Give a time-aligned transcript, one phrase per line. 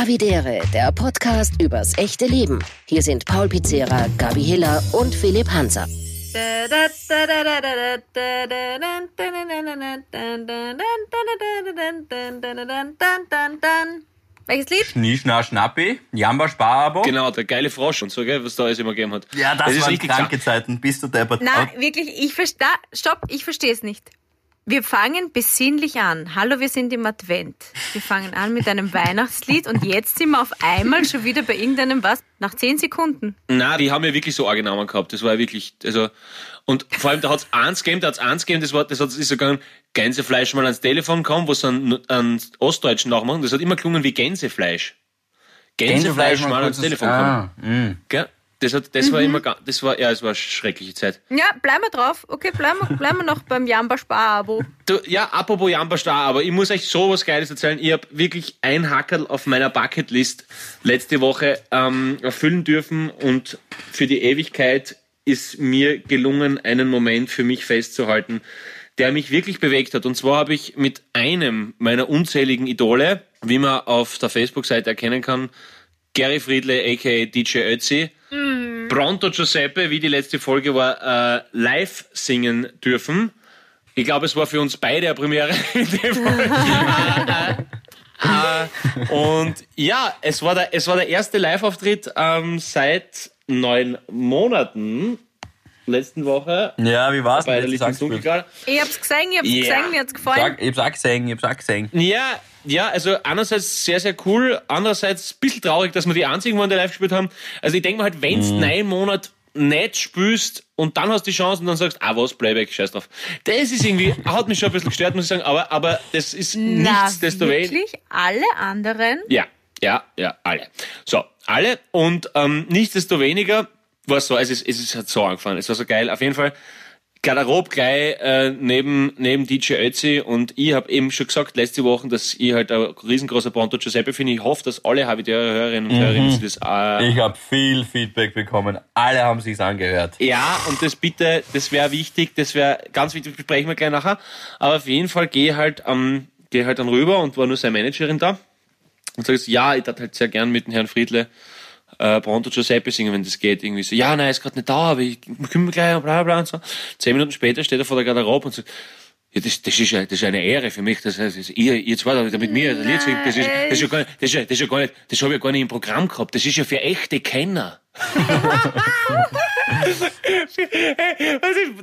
[0.00, 2.58] Havidere, der Podcast übers echte Leben.
[2.86, 5.86] Hier sind Paul Pizzera, Gabi Hiller und Philipp Hanser.
[14.46, 14.86] Welches Lied?
[14.86, 17.02] Schnie, Schna, Schnappi, Jamba, Sparabo.
[17.02, 19.26] Genau, der geile Frosch und so, gell, was da alles immer gegeben hat.
[19.34, 20.80] Ja, das, ist waren richtig kranke Zeiten.
[20.80, 21.42] Bist du deppert.
[21.42, 22.68] Na, wirklich, ich verstehe.
[22.94, 24.10] Stopp, ich verstehe es nicht.
[24.70, 26.36] Wir fangen besinnlich an.
[26.36, 27.56] Hallo, wir sind im Advent.
[27.92, 31.56] Wir fangen an mit einem Weihnachtslied und jetzt sind wir auf einmal schon wieder bei
[31.56, 32.22] irgendeinem was?
[32.38, 33.34] Nach zehn Sekunden.
[33.48, 35.12] Na, die haben ja wirklich so angenommen gehabt.
[35.12, 36.08] Das war ja wirklich, also,
[36.66, 39.08] und vor allem, da hat's eins gegeben, da hat's eins gegeben, das war, das hat,
[39.08, 39.58] ist so gegangen,
[39.92, 43.42] Gänsefleisch mal ans Telefon kommen, wo sie einen, einen Ostdeutschen nachmachen.
[43.42, 44.94] Das hat immer gelungen wie Gänsefleisch.
[45.78, 47.20] Gänsefleisch mal ans Telefon kommen.
[47.20, 47.96] Ah, mh.
[48.08, 48.28] Gell?
[48.60, 51.20] Das, hat, das war immer, das war, ja, es war eine schreckliche Zeit.
[51.30, 52.26] Ja, bleiben wir drauf.
[52.28, 54.62] Okay, bleiben wir, bleiben wir noch beim Jamba Spar-Abo.
[55.06, 57.78] Ja, apropos Jamba Star, aber ich muss euch so was Geiles erzählen.
[57.80, 60.46] Ich habe wirklich ein Hackerl auf meiner Bucketlist
[60.82, 63.56] letzte Woche ähm, erfüllen dürfen und
[63.92, 68.42] für die Ewigkeit ist mir gelungen, einen Moment für mich festzuhalten,
[68.98, 70.04] der mich wirklich bewegt hat.
[70.04, 75.22] Und zwar habe ich mit einem meiner unzähligen Idole, wie man auf der Facebook-Seite erkennen
[75.22, 75.48] kann,
[76.14, 78.10] Gary Friedle, aka DJ Ötzi,
[78.88, 83.30] Pronto Giuseppe, wie die letzte Folge war, äh, live singen dürfen.
[83.94, 85.50] Ich glaube, es war für uns beide eine Premiere.
[85.74, 87.66] in dem Fall.
[88.22, 95.18] Äh, und ja, es war der, es war der erste Live-Auftritt ähm, seit neun Monaten.
[95.86, 96.74] Letzten Woche.
[96.76, 97.46] Ja, wie war's?
[97.46, 97.70] Bei der.
[97.70, 98.80] Ich hab's gesehen, ich hab's Ja.
[99.60, 100.38] gesehen, mir hat's gefallen.
[100.38, 101.88] Sag, ich hab's auch gesehen, ich hab's auch gesehen.
[101.92, 106.58] Ja, ja, also einerseits sehr, sehr cool, andererseits ein bisschen traurig, dass wir die einzigen
[106.58, 107.28] waren, die live gespielt haben.
[107.62, 108.60] Also ich denke mal halt, wenn du Mhm.
[108.60, 112.34] neun Monate nicht spielst und dann hast du die Chance und dann sagst, ah was,
[112.34, 113.08] Playback, scheiß drauf.
[113.44, 116.34] Das ist irgendwie, hat mich schon ein bisschen gestört, muss ich sagen, aber, aber das
[116.34, 117.72] ist Na, nichtsdestoweniger.
[117.72, 117.92] wirklich?
[118.08, 119.18] Alle anderen?
[119.28, 119.46] Ja,
[119.82, 120.68] ja, ja, alle.
[121.04, 121.78] So, alle.
[121.90, 123.66] Und ähm, nichtsdestoweniger
[124.06, 125.58] war es so, es ist, es ist halt so angefangen.
[125.58, 126.10] Es war so geil.
[126.10, 126.52] Auf jeden Fall
[127.22, 132.08] Garderob gleich äh, neben, neben DJ Ötzi und ich habe eben schon gesagt letzte Woche,
[132.08, 134.32] dass ich halt ein riesengroßer Ponto Giuseppe finde.
[134.32, 138.78] Ich hoffe, dass alle Hörerinnen und Hörer sich das äh, Ich habe viel Feedback bekommen.
[138.94, 140.14] Alle haben sich's angehört.
[140.18, 144.18] ja, und das bitte, das wäre wichtig, das wäre ganz wichtig, besprechen wir gleich nachher.
[144.58, 147.72] Aber auf jeden Fall gehe halt, ähm, gehe halt dann rüber und war nur seine
[147.72, 148.38] Managerin da
[149.16, 151.26] und sage jetzt, ja, ich darf halt sehr gern mit dem Herrn Friedle
[152.00, 153.62] äh, Pronto Giuseppe singen, wenn das geht.
[153.62, 156.48] Irgendwie so, ja, nein, ist gerade nicht da, aber ich kümmere gleich, bla bla und
[156.48, 156.60] so.
[156.98, 158.68] Zehn Minuten später steht er vor der Garderobe und sagt,
[159.32, 161.96] ja, das, das, ist ja, das ist eine Ehre für mich, das ist, ihr, ihr
[161.96, 163.18] zwei da mit mir das Lied singt.
[163.24, 164.94] Das ist, das ist ja gar nicht, das ist ja, das ist ja gar nicht,
[165.08, 166.34] das habe ich ja gar nicht im Programm gehabt.
[166.34, 167.80] Das ist ja für echte Kenner.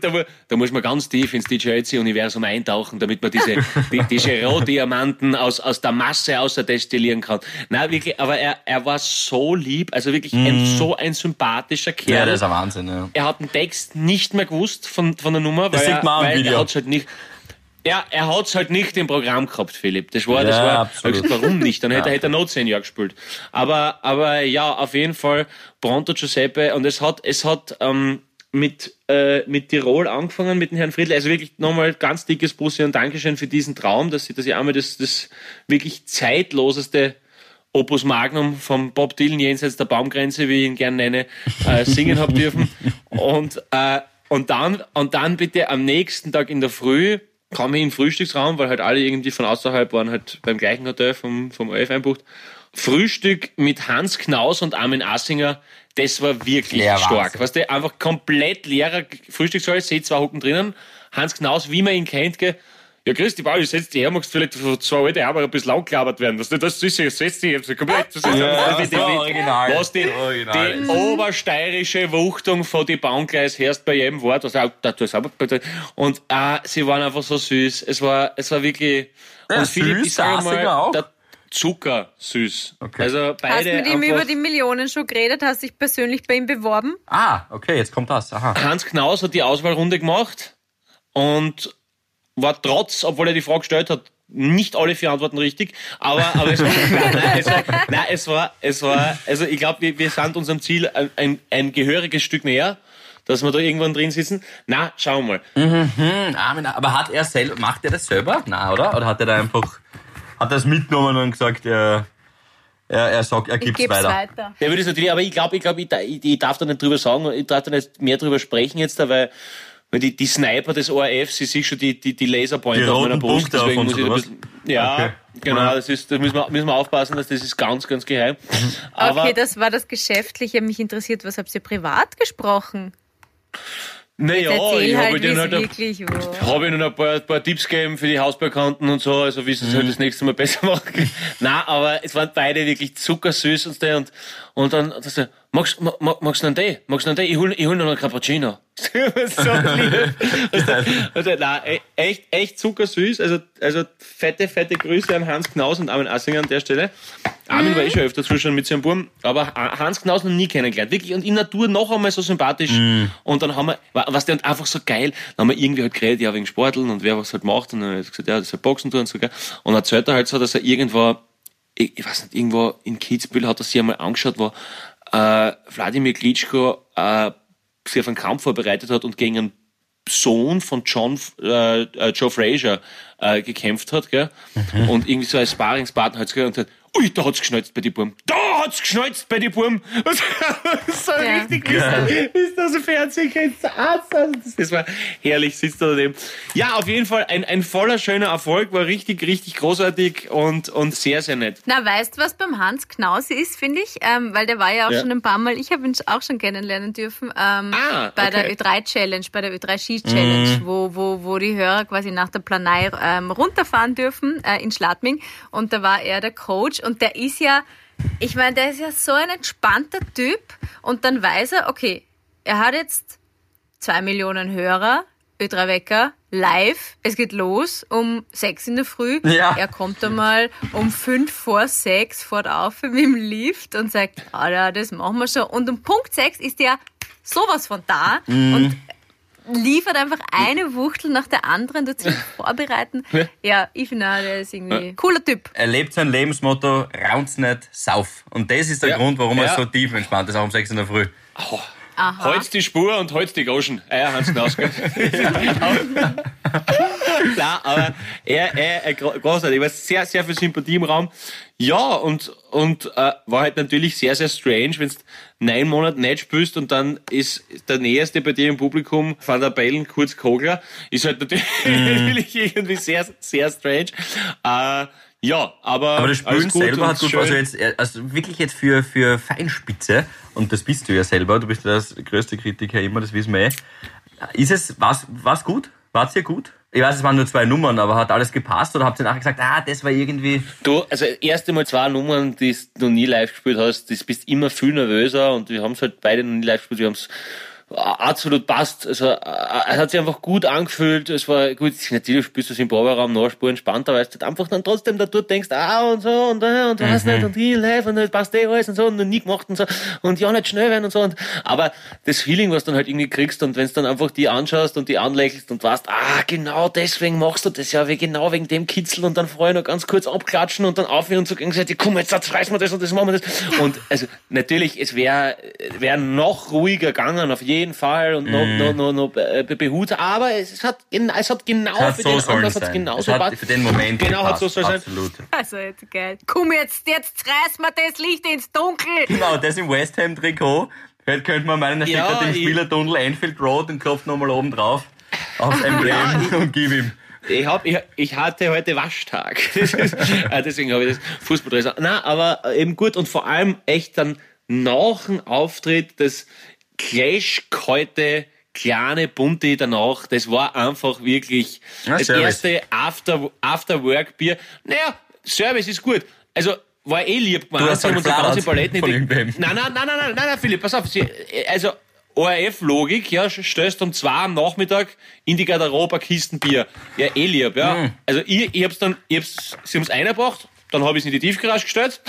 [0.02, 3.56] Da, da muss man ganz tief ins DJ-Universum eintauchen, damit man diese,
[3.92, 7.40] die, diese Rohdiamanten aus, aus der Masse außer destillieren kann.
[7.70, 12.20] Nein, wirklich, aber er, er war so lieb, also wirklich ein, so ein sympathischer Kerl.
[12.20, 13.10] Ja, das ist ein Wahnsinn, ja.
[13.14, 16.20] er hat den Text nicht mehr gewusst von, von der Nummer, Das weil, sieht man
[16.20, 17.08] am er, weil er hat's halt nicht.
[17.88, 20.12] Ja, er hat's halt nicht im Programm gehabt, Philipp.
[20.12, 21.30] Das war, das Ja, war, absolut.
[21.30, 21.84] warum nicht?
[21.84, 23.16] Dann hätte er, hätte er noch zehn Jahre gespielt.
[23.52, 25.48] Aber, aber ja, auf jeden Fall
[25.82, 28.22] Pronto Giuseppe und es hat, es hat, ähm,
[28.52, 31.14] mit, äh, mit Tirol angefangen, mit dem Herrn Friedle.
[31.16, 34.56] Also wirklich nochmal ganz dickes Bussi und Dankeschön für diesen Traum, dass ich, dass ich
[34.56, 35.30] einmal das, das
[35.68, 37.16] wirklich zeitloseste
[37.74, 41.28] Opus Magnum vom Bob Dylan jenseits der Baumgrenze, wie ich ihn gern nenne,
[41.68, 42.70] äh, singen hab dürfen.
[43.10, 44.00] Und, äh,
[44.30, 47.20] und, dann, und dann bitte am nächsten Tag in der Früh
[47.54, 50.86] kam ich in den Frühstücksraum, weil halt alle irgendwie von außerhalb waren, halt beim gleichen
[50.86, 52.24] Hotel vom, vom OF einbucht.
[52.74, 55.62] Frühstück mit Hans Knaus und Armin Assinger,
[55.96, 57.12] das war wirklich Ja, stark.
[57.12, 57.42] Wahnsinn.
[57.42, 60.76] Weißt du, einfach komplett leerer Frühstückssaal, seht zwei Hocken drinnen.
[61.12, 62.56] Hans Knaus, wie man ihn kennt, gell,
[63.08, 65.50] ja, grüß dich, Paul, ich setz dich her, magst vielleicht von zwei alte Arbeit ein
[65.50, 66.38] bisschen langgelabert werden.
[66.40, 68.08] Was das ist ja, setz dich jetzt komplett.
[68.14, 69.76] Das ist Ja, die- die- so original.
[69.76, 70.74] Was die, original.
[70.82, 74.44] die obersteirische Wuchtung von die Baumgleis hörst bei jedem Wort.
[74.44, 75.32] Was auch, da, das aber,
[75.96, 77.84] und äh, sie waren einfach so süß.
[77.84, 79.08] Es war, es war wirklich.
[79.50, 80.92] Ja, und Philipp, süß, ich sage mal, auch?
[80.92, 81.10] der
[81.50, 82.76] Zucker süß.
[82.82, 83.04] Okay.
[83.04, 85.42] Also Hast beide mit ihm über die Millionen schon geredet?
[85.44, 86.96] Hast dich persönlich bei ihm beworben?
[87.06, 88.34] Ah, okay, jetzt kommt das.
[88.34, 88.54] Aha.
[88.62, 90.58] Hans Knaus hat die Auswahlrunde gemacht
[91.14, 91.74] und
[92.38, 96.52] war trotz, obwohl er die Frage gestellt hat, nicht alle vier Antworten richtig, aber, aber
[96.52, 100.10] es, war, nein, es war, nein, es war, es war, also ich glaube, wir, wir
[100.10, 102.78] sind unserem Ziel ein, ein, ein gehöriges Stück näher,
[103.26, 104.44] dass wir da irgendwann drin sitzen.
[104.68, 105.90] Na, schauen wir mal.
[105.96, 108.44] Hm, Armin, aber hat er selber, macht er das selber?
[108.46, 108.96] Na, oder?
[108.96, 109.80] Oder hat er da einfach,
[110.40, 112.06] hat er es mitgenommen und gesagt, er,
[112.88, 114.10] er, er sagt, er gebe es weiter?
[114.10, 114.56] weiter.
[114.60, 115.90] Der würde es natürlich, aber ich glaube, ich, glaub, ich,
[116.24, 119.30] ich, darf da nicht drüber sagen, ich darf da nicht mehr drüber sprechen jetzt, weil
[119.94, 123.18] die, die Sniper des ORF, sie sich schon die, die, die Laserpointer Die auf meiner
[123.18, 125.14] Brust, Punkte auf deswegen uns, muss ich ein bisschen, ja, Okay.
[125.42, 128.36] Genau, das ist, da müssen wir, müssen wir aufpassen, dass das ist ganz, ganz geheim.
[128.94, 130.62] Aber okay, das war das Geschäftliche.
[130.62, 132.92] Mich interessiert, was habt ihr privat gesprochen?
[134.20, 136.42] naja, ich halt, habe denen es halt ein- wirklich war.
[136.42, 139.54] habe ihnen ein paar, ein paar Tipps gegeben für die Hausbekannten und so, also wie
[139.54, 141.10] sie es halt das nächste Mal besser machen.
[141.40, 144.12] Nein, aber es waren beide wirklich zuckersüß und so und,
[144.58, 146.80] und dann, das, so, magst, ma- ma- magst du einen Tee?
[146.88, 147.26] Magst du einen Tee?
[147.26, 148.58] Ich hol, ich hol noch einen Cappuccino.
[148.78, 150.16] so lieb.
[150.52, 150.72] Also,
[151.14, 156.08] also, nein, echt, echt zuckersüß, also, also fette, fette Grüße an Hans Knaus und Armin
[156.08, 156.90] Assinger an der Stelle.
[157.48, 160.92] Armin war eh schon öfter zuschauen mit seinem Buben, aber Hans Knaus noch nie kennengelernt.
[160.92, 162.72] Wirklich, und in Natur noch einmal so sympathisch.
[163.24, 165.84] Und dann haben wir, wa- was der und einfach so geil, dann haben wir irgendwie
[165.84, 167.74] halt geredet, ja, wegen Sporteln und wer was halt macht.
[167.74, 169.30] Und dann hat er gesagt, ja, das ist halt Boxen tun und so, gell.
[169.64, 171.16] Und dann erzählt er halt so, dass er irgendwo,
[171.78, 174.52] ich, ich weiß nicht, irgendwo in Kitzbühel hat er sich einmal angeschaut, wo
[175.12, 177.32] äh, Wladimir Klitschko äh,
[177.88, 179.52] sich auf einen Kampf vorbereitet hat und gegen einen
[180.10, 182.82] Sohn von John, äh, äh, Joe Frazier
[183.20, 184.30] äh, gekämpft hat, gell?
[184.88, 188.16] Und irgendwie so als Sparingspartner hat und hat, ui, da hat's geschnalzt bei die Buben.
[188.26, 189.82] Da hat's geschnalzt bei die Buben.
[191.06, 191.38] so Ja.
[191.40, 193.56] richtig, wie es- wie es da so Fernsehen kennt.
[193.64, 194.86] Das, das war
[195.22, 196.16] herrlich, sitzt da daneben.
[196.54, 200.96] Ja, auf jeden Fall ein, ein voller schöner Erfolg, war richtig, richtig großartig und, und
[200.96, 201.62] sehr, sehr nett.
[201.66, 203.96] Na, weißt du, was beim Hans Knaus ist, finde ich?
[204.02, 205.02] Ähm, weil der war ja auch Ja.
[205.02, 208.32] schon ein paar Mal, ich habe ihn auch schon kennenlernen dürfen, ähm, Ah, bei okay.
[208.32, 213.32] der Ö3-Challenge, bei der Ö3-Ski-Challenge, wo, wo, wo die Hörer quasi nach der Planei ähm,
[213.32, 215.22] runterfahren dürfen äh, in Schladming.
[215.52, 217.62] Und da war er der Coach und der ist ja,
[218.20, 220.42] ich meine, der ist ja so ein entspannter Typ
[220.82, 222.04] und dann weiß er, okay,
[222.44, 223.20] er hat jetzt
[223.80, 225.04] zwei Millionen Hörer,
[225.40, 226.98] Ö3 Wecker, live.
[227.04, 229.20] Es geht los um sechs in der Früh.
[229.24, 229.56] Ja.
[229.58, 234.50] Er kommt einmal um fünf vor sechs, fährt auf mit dem Lift und sagt, ah
[234.50, 235.44] ja, das machen wir schon.
[235.44, 236.80] Und um Punkt sechs ist er
[237.24, 238.76] sowas von da und
[239.54, 243.04] liefert einfach eine Wuchtel nach der anderen, tut sich vorbereiten.
[243.44, 245.50] Ja, ich finde der ist irgendwie cooler Typ.
[245.54, 248.24] Er lebt sein Lebensmotto, raun's nicht, sauf.
[248.30, 248.98] Und das ist der Ja.
[248.98, 249.56] Grund, warum er Ja.
[249.56, 251.06] so tief entspannt ist, auch um 6 in der Früh.
[252.00, 252.26] Aha.
[252.26, 253.82] Holz die Spur und holz die Goschen.
[253.92, 254.56] Ja, Hans Knaus,
[257.34, 257.94] Klar, aber
[258.26, 259.60] er, er, er gro- großartig.
[259.60, 261.10] war sehr, sehr viel Sympathie im Raum.
[261.60, 264.96] Ja, und, und äh, war halt natürlich sehr, sehr strange, wenn du
[265.40, 269.50] neun Monate nicht spielst und dann ist der Näherste bei dir im Publikum Van der
[269.50, 270.62] Bellen, Kurz Kogler,
[270.92, 273.88] ist halt natürlich, natürlich irgendwie sehr, sehr strange.
[274.44, 274.86] Äh,
[275.22, 277.20] ja, aber, Aber das Spielen selber hat gut, schön.
[277.22, 280.06] also jetzt, also wirklich jetzt für, für Feinspitze,
[280.36, 283.34] und das bist du ja selber, du bist ja das größte Kritiker immer, das wissen
[283.34, 283.50] wir eh.
[284.34, 285.72] Ist es, war's, war's gut?
[285.92, 286.52] War's dir gut?
[286.72, 289.20] Ich weiß, es waren nur zwei Nummern, aber hat alles gepasst oder habt ihr nachher
[289.20, 293.06] gesagt, ah, das war irgendwie, Du, also erste Mal zwei Nummern, die du noch nie
[293.06, 296.34] live gespielt hast, das bist immer viel nervöser und wir haben es halt beide noch
[296.34, 297.08] nie live gespielt, wir haben es
[297.76, 298.88] absolut passt.
[298.88, 299.20] Also äh,
[299.70, 301.10] es hat sich einfach gut angefühlt.
[301.10, 304.48] Es war gut, natürlich spielst du es im Proberaum nachspur entspannter, weil du halt einfach
[304.48, 307.58] dann trotzdem da dort denkst, ah und so und da und was nicht und hier
[307.58, 309.66] live und das passt eh alles und so und noch nie gemacht und so
[310.02, 311.02] und ja nicht schnell werden und so.
[311.02, 311.74] Und, aber
[312.06, 314.78] das Feeling, was du dann halt irgendwie kriegst und wenn du dann einfach die anschaust
[314.78, 318.48] und die anlächelst und weißt, ah genau deswegen machst du das ja, wie genau wegen
[318.48, 321.78] dem Kitzel und dann vorher noch ganz kurz abklatschen und dann aufhören und so gegenseitig,
[321.78, 323.60] komm jetzt, jetzt reißen wir das und das machen wir das.
[323.60, 325.36] Und also natürlich, es wäre
[325.80, 330.34] wär noch ruhiger gegangen, auf jeden Fall und noch, noch, noch, noch äh, behutet, aber
[330.34, 332.74] es hat, es hat genau hat für so den Anlass hat's sein.
[332.74, 334.76] genauso es hat für den Moment Genau, hat gepasst, so sollen sein.
[334.76, 335.12] Absolut.
[335.32, 336.18] Also jetzt geil.
[336.26, 339.06] Komm jetzt, jetzt reiß mir das Licht ins Dunkel.
[339.08, 340.70] Genau, das im West Ham Trikot.
[341.04, 344.30] Vielleicht könnte man meinen, er steht Ja, gerade im Spielertunnel Anfield Road und klopft nochmal
[344.30, 344.84] oben drauf
[345.40, 346.92] aufs Emblem und gib ihm.
[347.30, 349.56] Ich, hab, ich, ich hatte heute Waschtag.
[349.56, 351.76] Äh, deswegen habe ich das Fußballdress.
[351.80, 354.18] Na, aber äh, eben gut und vor allem echt dann
[354.48, 356.28] nach dem Auftritt das
[356.78, 362.24] Clash-kalte kleine Bunte danach, das war einfach wirklich Ja, das Service.
[362.24, 364.38] erste After, After-Work-Bier.
[364.64, 366.04] Naja, Service ist gut.
[366.34, 367.70] Also, war eh lieb gemacht.
[367.70, 368.92] hast Sie haben halt uns die ganze Palette in die-.
[368.92, 370.88] Nein, nein, nein, nein, nein, nein, nein, Philipp, pass auf.
[370.88, 371.04] Sie,
[371.48, 371.74] also,
[372.16, 374.88] ORF-Logik, ja, stößt um zwei am Nachmittag
[375.26, 376.66] in die Garderobe ein Kisten Bier.
[376.98, 377.76] Ja, eh lieb, ja.
[377.76, 377.94] Mhm.
[378.08, 381.12] Also, ich, ich hab's dann, ich hab's, sie haben's eingebracht, dann habe ich es in
[381.12, 382.02] die Tiefgarage gestellt.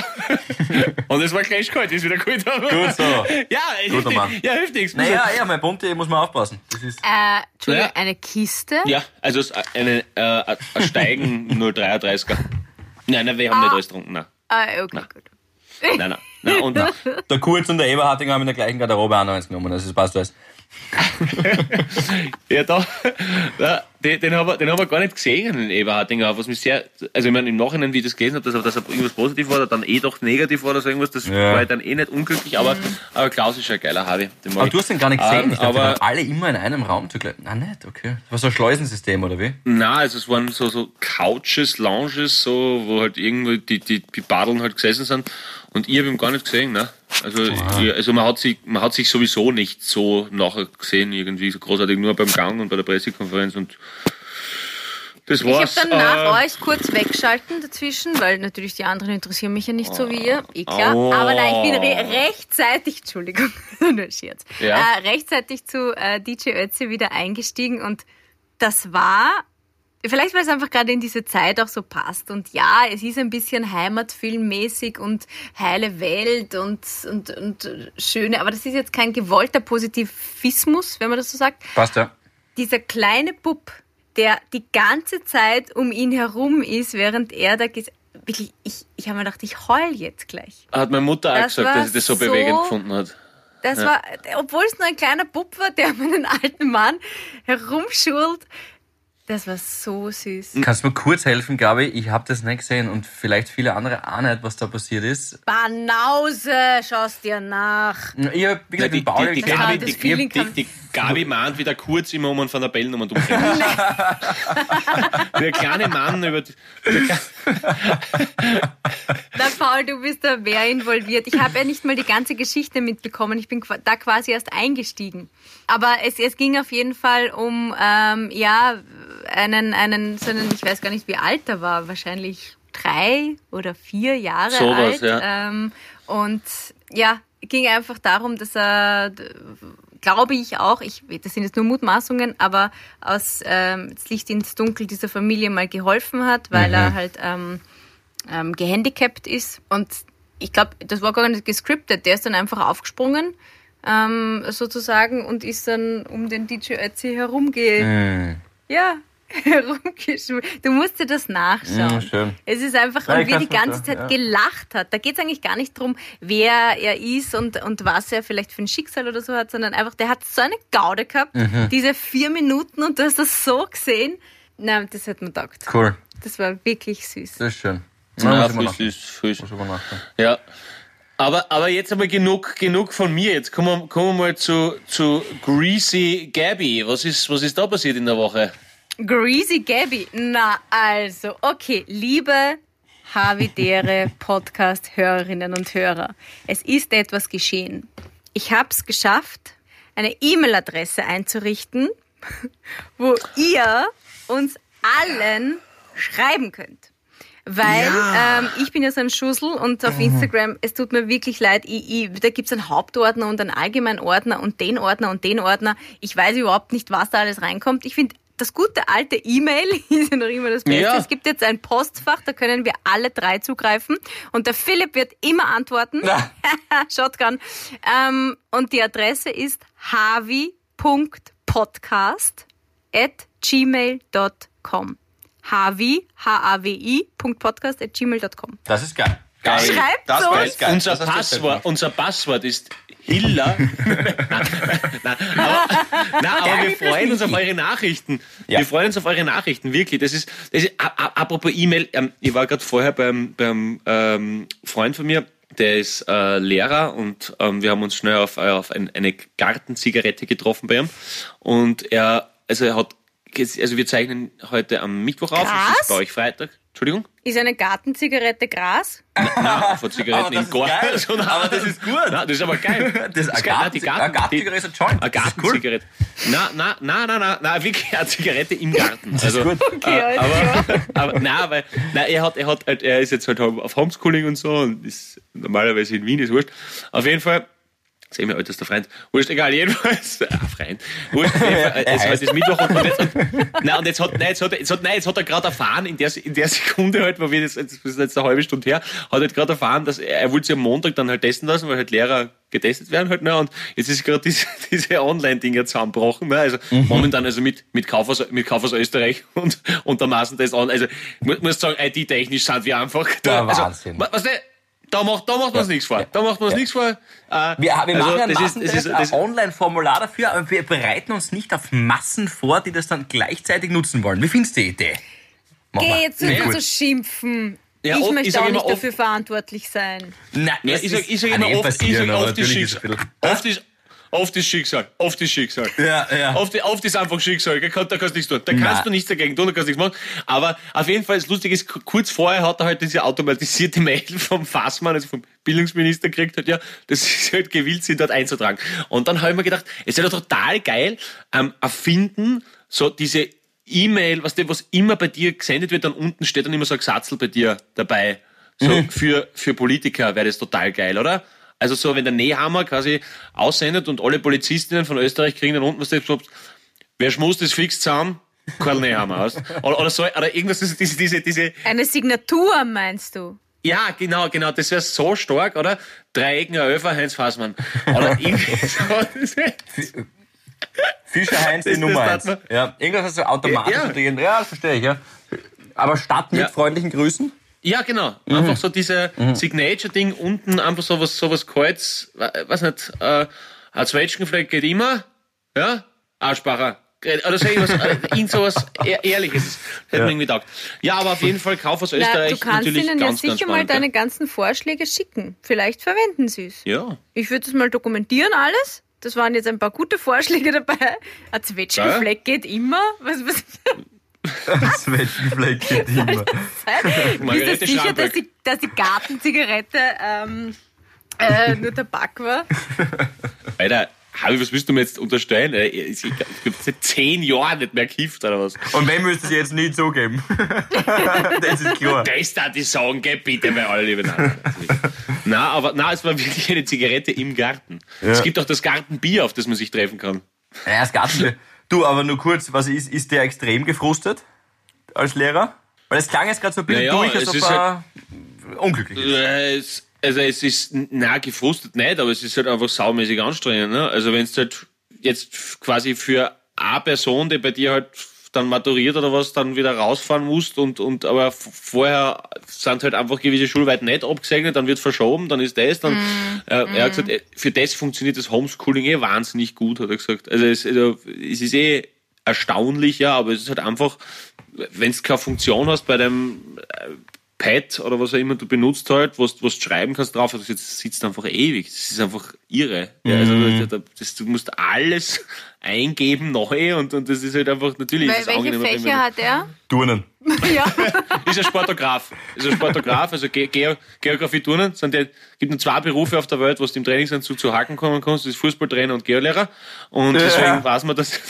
[1.08, 2.44] und es war gleich kalt, ist wieder gut.
[2.44, 3.02] Gut so.
[3.50, 3.60] Ja,
[3.90, 4.30] Guter Mann.
[4.42, 4.96] ja, hilft nichts.
[4.96, 6.60] Naja, ja, mein Bunte muss man aufpassen.
[6.70, 7.96] Das ist Äh, Entschuldigung, Ja.
[8.00, 8.80] eine Kiste?
[8.86, 12.36] Ja, also, es- eine, äh, ein Steigen 033er.
[13.06, 14.26] Nein, nein, wir haben nicht alles getrunken, nein.
[14.48, 15.24] Ah, okay, gut.
[15.96, 16.90] Nein, nein, nein, und nein.
[17.30, 19.72] der Kurz und der Eberhardinger haben in der gleichen Garderobe auch noch eins genommen.
[19.72, 20.34] Also das passt alles.
[22.48, 22.86] Ja, da,
[23.58, 26.60] da den, den, haben wir, den haben wir gar nicht gesehen, den Eberhardinger, was mich
[26.60, 29.12] sehr, also ich meine, im Nachhinein, wie ich das gelesen habe, dass, dass er irgendwas
[29.12, 31.54] positiv war oder dann eh doch negativ war oder so irgendwas, das Ja.
[31.54, 32.76] war dann eh nicht unglücklich, aber,
[33.14, 34.06] aber Klaus ist ein geiler
[34.54, 35.44] mag Aber du hast den gar nicht gesehen.
[35.46, 37.34] Ähm, ich dachte, aber- alle immer in einem Raum zugleich.
[37.42, 38.16] Na nicht, okay.
[38.24, 39.52] Das war so ein Schleusensystem, oder wie?
[39.64, 44.20] Na, also es waren so, so Couches, Lounges, so, wo halt irgendwo die, die, die
[44.20, 45.30] Badeln halt gesessen sind.
[45.74, 46.88] Und ich habe ihn gar nicht gesehen, ne?
[47.22, 47.60] Also, ich,
[47.94, 51.98] also man hat sich, man hat sich sowieso nicht so nachher gesehen, irgendwie so großartig,
[51.98, 53.76] nur beim Gang und bei der Pressekonferenz und
[55.26, 55.74] das Ich habe war's.
[55.74, 59.94] dann nach Äh, euch kurz wegschalten dazwischen, weil natürlich die anderen interessieren mich ja nicht
[59.94, 60.42] so wie ihr.
[60.54, 60.96] Eh klar.
[60.96, 61.12] Oh.
[61.12, 64.78] Aber nein, ich bin re rechtzeitig, Entschuldigung, nur Scherz, Ja.
[64.78, 68.06] äh, rechtzeitig zu äh, DJ Ötzi wieder eingestiegen und
[68.58, 69.30] das war,
[70.08, 72.30] vielleicht weil es einfach gerade in diese Zeit auch so passt.
[72.30, 75.26] Und ja, es ist ein bisschen Heimatfilmmäßig und
[75.58, 81.18] heile Welt und, und, und schöne, aber das ist jetzt kein gewollter Positivismus, wenn man
[81.18, 82.10] das so sagt Passt ja.
[82.56, 83.72] dieser kleine Bub,
[84.16, 89.06] der die ganze Zeit um ihn herum ist, während er da ges wirklich, ich, ich
[89.08, 90.66] habe mir gedacht, ich heul jetzt gleich.
[90.72, 93.16] hat meine Mutter auch Das gesagt, dass sie das so, so- bewegend gefunden hat.
[93.62, 94.00] Das war,
[94.36, 96.96] obwohl es nur ein kleiner Bub war, der um einen alten Mann
[97.44, 98.46] herumschult.
[99.28, 100.52] Das war so süß.
[100.62, 101.84] Kannst du mir kurz helfen, Gabi?
[101.84, 105.44] Ich habe das nicht gesehen und vielleicht viele andere auch nicht, was da passiert ist.
[105.44, 106.50] Banause,
[106.88, 108.14] schaust dir nach.
[108.32, 110.66] Ich hab, wie gesagt, die, den Paul die, die, Ja, Gabi, die, die, kann- die
[110.94, 113.18] Gabi mahnt wieder kurz immer um einen Van der Bellen um und um.
[115.38, 116.54] Der kleine Mann über die,
[119.36, 121.26] Na, Paul, du bist da mehr involviert.
[121.26, 123.38] Ich habe ja nicht mal die ganze Geschichte mitbekommen.
[123.38, 125.28] Ich bin da quasi erst eingestiegen.
[125.66, 128.82] Aber es, es ging auf jeden Fall um, ähm, ja,
[129.28, 133.74] einen, einen, so einen, ich weiß gar nicht, wie alt er war, wahrscheinlich drei oder
[133.74, 135.02] vier Jahre Sowas, alt.
[135.02, 135.48] ja.
[135.48, 135.72] Ähm,
[136.06, 136.42] und
[136.90, 139.12] ja, ging einfach darum, dass er,
[140.00, 142.70] glaube ich auch, ich, das sind jetzt nur Mutmaßungen, aber
[143.00, 147.60] aus ähm, das Licht ins Dunkel dieser Familie mal geholfen hat, weil er halt ähm,
[148.30, 149.60] ähm, gehandicapt ist.
[149.68, 149.88] Und
[150.38, 152.06] ich glaube, das war gar nicht gescriptet.
[152.06, 153.34] Der ist dann einfach aufgesprungen,
[153.86, 157.84] ähm, sozusagen, und ist dann um den DJ Ötzi herumge...
[157.84, 158.36] Mhm.
[158.70, 158.96] Ja,
[159.44, 160.42] herumgeschwungen.
[160.62, 162.00] Du musst dir das nachschauen.
[162.02, 162.34] Schön.
[162.46, 164.92] Es ist einfach, Ja, und wie er die ganze Zeit vorstellen, gelacht hat.
[164.92, 168.52] Da geht es eigentlich gar nicht drum, wer er ist und, und was er vielleicht
[168.52, 171.68] für ein Schicksal oder so hat, sondern einfach, der hat so eine Gaude gehabt, Mhm.
[171.70, 174.16] diese vier Minuten, und du hast das so gesehen.
[174.56, 175.64] Nein, das hat mir taugt.
[175.72, 175.96] Cool.
[176.24, 177.34] Das war wirklich süß.
[177.38, 177.82] Das ist schön.
[178.20, 179.18] Ja, ich mal frisch.
[180.18, 180.38] Ja.
[181.16, 183.32] Aber, aber jetzt einmal genug, genug von mir.
[183.32, 186.84] Jetzt kommen wir, kommen wir mal zu, zu Greasy Gabby.
[186.86, 188.52] Was ist, was ist da passiert in der Woche?
[189.06, 190.08] Greasy Gabby.
[190.12, 192.58] Na, also, okay, liebe
[193.14, 196.16] Havidere Podcast-Hörerinnen und Hörer.
[196.48, 197.86] Es ist etwas geschehen.
[198.32, 199.54] Ich habe es geschafft,
[199.94, 201.90] eine E-Mail-Adresse einzurichten,
[202.98, 203.86] wo ihr
[204.26, 205.58] uns allen
[205.94, 206.90] schreiben könnt.
[207.44, 211.38] Weil ähm, ich bin ja so ein Schussel und auf Instagram, es tut mir wirklich
[211.38, 215.38] leid, ich, ich, da gibt's einen Hauptordner und einen Allgemeinordner und den Ordner und den
[215.38, 215.76] Ordner.
[216.00, 217.86] Ich weiß überhaupt nicht, was da alles reinkommt.
[217.86, 220.80] Ich finde, das gute alte E-Mail ist ja noch immer das Beste.
[220.80, 220.96] Ja.
[220.96, 223.98] Es gibt jetzt ein Postfach, da können wir alle drei zugreifen.
[224.32, 226.00] Und der Philipp wird immer antworten.
[226.02, 226.30] Na.
[226.88, 227.38] Shotgun.
[227.86, 229.60] Ähm, und die Adresse ist
[229.92, 232.46] havi.podcast
[232.94, 234.98] at gmail.com.
[235.50, 238.58] Havi, H-A-W-I, Podcast at gmail.com.
[238.64, 239.18] Das ist geil.
[239.42, 239.60] Geil.
[239.60, 240.58] Schreibt das uns.
[240.58, 240.74] geil.
[240.74, 242.70] unser, Das Passwort, unser Passwort ist
[243.08, 243.56] Hiller.
[245.02, 245.16] nein,
[246.22, 248.20] aber, wir freuen uns auf eure Nachrichten.
[248.46, 248.58] Ja.
[248.58, 250.00] Wir freuen uns auf eure Nachrichten, wirklich.
[250.00, 254.94] Das ist, das ist apropos E-Mail, ähm, ich war gerade vorher beim, beim ähm, Freund
[254.94, 258.90] von mir, der ist äh, Lehrer und ähm, wir haben uns schnell auf, auf ein,
[258.94, 260.90] eine Gartenzigarette getroffen bei ihm.
[261.38, 262.94] Und er, also er hat,
[263.36, 265.80] also wir zeichnen heute am Mittwoch auf, es Gras?
[265.80, 266.50] ist bei euch Freitag.
[266.80, 267.08] Entschuldigung?
[267.24, 269.02] Ist eine Gartenzigarette Gras?
[269.16, 271.18] Nein, von Zigaretten Aber das im ist Garten.
[271.18, 271.28] geil.
[271.28, 271.94] Aber das ist gut.
[272.12, 273.10] Nein, das ist aber geil.
[273.14, 275.02] Das ist eine Garten- Gartenzigarette ist ein Joint.
[275.02, 275.10] Eine.
[275.10, 275.86] Gartenzigarette.
[276.28, 279.10] Nein, nein, nein, nein, nein, nein, wirklich eine Zigarette im Garten.
[279.12, 279.58] Das ist gut.
[279.74, 280.20] Okay, alles
[280.68, 283.74] aber, aber nein, weil nein, er hat, er hat, halt, er ist jetzt halt auf
[283.74, 286.50] Homeschooling und so und ist normalerweise in Wien, ist wurscht.
[286.92, 287.46] Auf jeden Fall.
[288.10, 288.88] Sehen wir ältester Freund.
[289.12, 290.20] Wurscht, egal, jedenfalls.
[290.30, 290.80] Ah, Freund.
[291.12, 293.14] Wurscht, es heißt- ist Mittwoch und, und, jetzt, und,
[293.64, 295.84] nein, und jetzt hat, nein, jetzt hat, jetzt hat, nein, jetzt hat er gerade erfahren,
[295.84, 298.70] in der, in der Sekunde halt, wo wir das, das ist jetzt eine halbe Stunde
[298.70, 301.20] her, hat er halt gerade erfahren, dass er, er wollte sich am Montag dann halt
[301.20, 305.02] testen lassen, weil halt Lehrer getestet werden halt, ne, und jetzt ist gerade diese, diese
[305.02, 309.58] Online-Dinger zusammengebrochen, ne, also momentan also mit, mit Kauf aus, mit Kauf aus Österreich und,
[309.84, 310.86] und der Maßen das an, also,
[311.20, 314.00] muss, muss sagen, IT-technisch sind wir einfach, Der also, Wahnsinn.
[314.00, 314.30] wa- was ne,
[314.90, 316.04] Da macht, da macht man uns nichts vor.
[316.10, 316.88] Da macht man uns nichts vor.
[316.88, 316.96] Äh,
[317.30, 321.12] Wir, wir also, machen ein, das ist, das ist, ein Online-Formular dafür, aber wir bereiten
[321.12, 324.22] uns nicht auf Massen vor, die das dann gleichzeitig nutzen wollen.
[324.22, 324.94] Wie findest du die Idee?
[325.72, 325.82] Mach.
[325.82, 327.58] Geh jetzt nicht so schimpfen.
[327.84, 330.12] Ja, ich möchte ich auch nicht oft- dafür verantwortlich sein.
[330.32, 332.76] Nein, Ja, ich sag, ist- ich sag immer oft, ich sag oft ist es
[333.20, 333.62] Oft ist,
[334.10, 334.88] oft ist Schicksal.
[334.98, 335.68] Oft ist Schicksal.
[335.78, 336.34] Ja, ja.
[336.36, 337.60] Oft, oft ist einfach Schicksal.
[337.60, 338.40] Da kannst da kannst du nichts tun.
[338.44, 338.84] Da kannst Nein.
[338.84, 339.96] du nichts dagegen tun, da kannst du nichts machen.
[340.26, 344.02] Aber auf jeden Fall, das Lustige ist, kurz vorher hat er halt diese automatisierte Mail
[344.18, 348.58] vom Fassmann, also vom Bildungsminister gekriegt hat, ja, dass sie halt gewillt sind, dort einzutragen.
[348.88, 350.96] Und dann habe ich mir gedacht, es wäre doch total geil,
[351.32, 353.28] ähm, erfinden, so diese
[353.66, 356.78] E-Mail, was, was immer bei dir gesendet wird, dann unten steht dann immer so ein
[356.78, 358.20] Gesatzel bei dir dabei.
[358.60, 358.90] So Mhm.
[358.90, 361.22] für, für Politiker wäre das total geil, oder?
[361.60, 363.00] Also so, wenn der Nehammer quasi
[363.32, 366.18] aussendet und alle Polizistinnen von Österreich kriegen dann unten was so,
[366.98, 368.20] wer schmust, ist fix zusammen,
[368.60, 369.36] Karl Nehammer aus.
[369.62, 373.38] Oder, oder so, oder irgendwas, diese, diese, diese, Eine Signatur, meinst du?
[373.64, 375.78] ja, genau, genau, das wäre so stark, oder?
[376.12, 377.54] Dreiecken, Öfer, Heinz Fassmann.
[377.86, 378.84] Oder irgendwie so.
[381.04, 382.24] Fischer Heinz die Nummer eins.
[382.50, 383.82] Ja, irgendwas hast du automatisch Ja.
[383.82, 384.20] intelligent.
[384.20, 384.96] Ja, das verstehe ich, ja.
[385.74, 386.48] Aber statt mit Ja.
[386.48, 387.32] freundlichen Grüßen?
[387.68, 388.16] Ja, genau.
[388.26, 388.34] Mhm.
[388.36, 393.26] Einfach so diese Signature-Ding unten, einfach sowas, sowas Kreuz, weiß nicht, äh,
[393.72, 395.04] ein Zwetschgenfleck geht immer,
[395.56, 395.84] ja,
[396.18, 396.78] Arschbacher.
[397.04, 399.58] Oder sag ich was, äh, irgend sowas ehr- Ehrliches.
[399.84, 400.46] Das hätte mir irgendwie taugt.
[400.82, 403.22] Ja, aber auf jeden Fall Kauf aus Na, Österreich du kannst natürlich ihnen ja ganz,
[403.22, 405.36] ganz sicher mal deine ganzen Vorschläge schicken.
[405.42, 406.62] Vielleicht verwenden sie es.
[406.64, 406.98] ja.
[407.14, 408.82] Ich würde es mal dokumentieren, alles.
[409.00, 410.96] Das waren jetzt ein paar gute Vorschläge dabei.
[411.30, 412.82] Ein Zwetschgenfleck geht immer.
[412.98, 413.44] Was, was,
[414.46, 416.24] Das Weltenfleck geht immer.
[416.24, 420.54] bist du sicher, dass die, dass die Gartenzigarette ähm,
[421.18, 422.44] äh, nur Tabak war?
[423.58, 423.88] Alter,
[424.20, 425.54] Harvey, was willst du mir jetzt unterstellen?
[425.54, 428.54] Äh, Ich bin seit zehn Jahren nicht mehr gekifft oder was?
[428.72, 430.22] Und wem müsste es jetzt nie zugeben?
[431.40, 432.02] das ist klar.
[432.04, 434.34] Das da die sagen, geh bitte bei alle liebe Nein,
[435.24, 437.78] na, aber na, es war wirklich eine Zigarette im Garten.
[438.00, 440.20] Es gibt auch das Gartenbier, auf das man sich treffen kann.
[440.66, 441.36] Ja, das Gartenbier.
[441.68, 444.22] Du, aber nur kurz, was ist, ist der extrem gefrustet
[444.94, 445.54] als Lehrer?
[445.88, 447.84] Weil es klang jetzt gerade so ein bisschen Naja, durch, als ob er
[448.58, 449.86] unglücklich ist.
[450.00, 453.72] Also es ist na gefrustet nicht, aber es ist halt einfach saumäßig anstrengend.
[453.72, 453.88] Ne?
[453.88, 454.66] Also wenn es halt
[455.00, 457.88] jetzt quasi für eine Person, die bei dir halt
[458.32, 463.20] dann maturiert oder was, dann wieder rausfahren musst und, und aber vorher sind halt einfach
[463.20, 465.94] gewisse Schulweiten nicht abgesegnet, dann wird verschoben, dann ist das, dann
[466.46, 469.96] äh, er hat gesagt, äh, für das funktioniert das Homeschooling eh wahnsinnig gut, hat er
[469.96, 470.30] gesagt.
[470.30, 471.88] Also es, also, es ist eh
[472.24, 473.98] erstaunlich, ja, aber es ist halt einfach,
[474.52, 476.90] wenn du keine Funktion hast bei dem äh,
[477.38, 480.44] Pad oder was auch immer du benutzt halt, was, was du schreiben kannst drauf, also
[480.48, 481.66] jetzt sitzt einfach ewig.
[481.66, 482.90] Das ist einfach irre.
[483.04, 483.68] Ja, also Mhm.
[483.68, 485.24] das, das, du musst alles
[485.60, 489.48] eingeben neu und, und das ist halt einfach natürlich es welche Fächer hat er?
[489.68, 490.02] Turnen.
[490.54, 490.64] ja.
[491.26, 492.10] ist ein Sportograf.
[492.34, 494.74] Ist ein Sportograf, also Ge Geo Geografie Turnen.
[494.74, 495.06] Sind die,
[495.38, 498.24] gibt nur zwei Berufe auf der Welt, wo du im Trainingsanzug zu Haken kommen kannst.
[498.24, 499.48] Das ist Fußballtrainer und Geolehrer.
[499.90, 501.20] Und deswegen weiß man, dass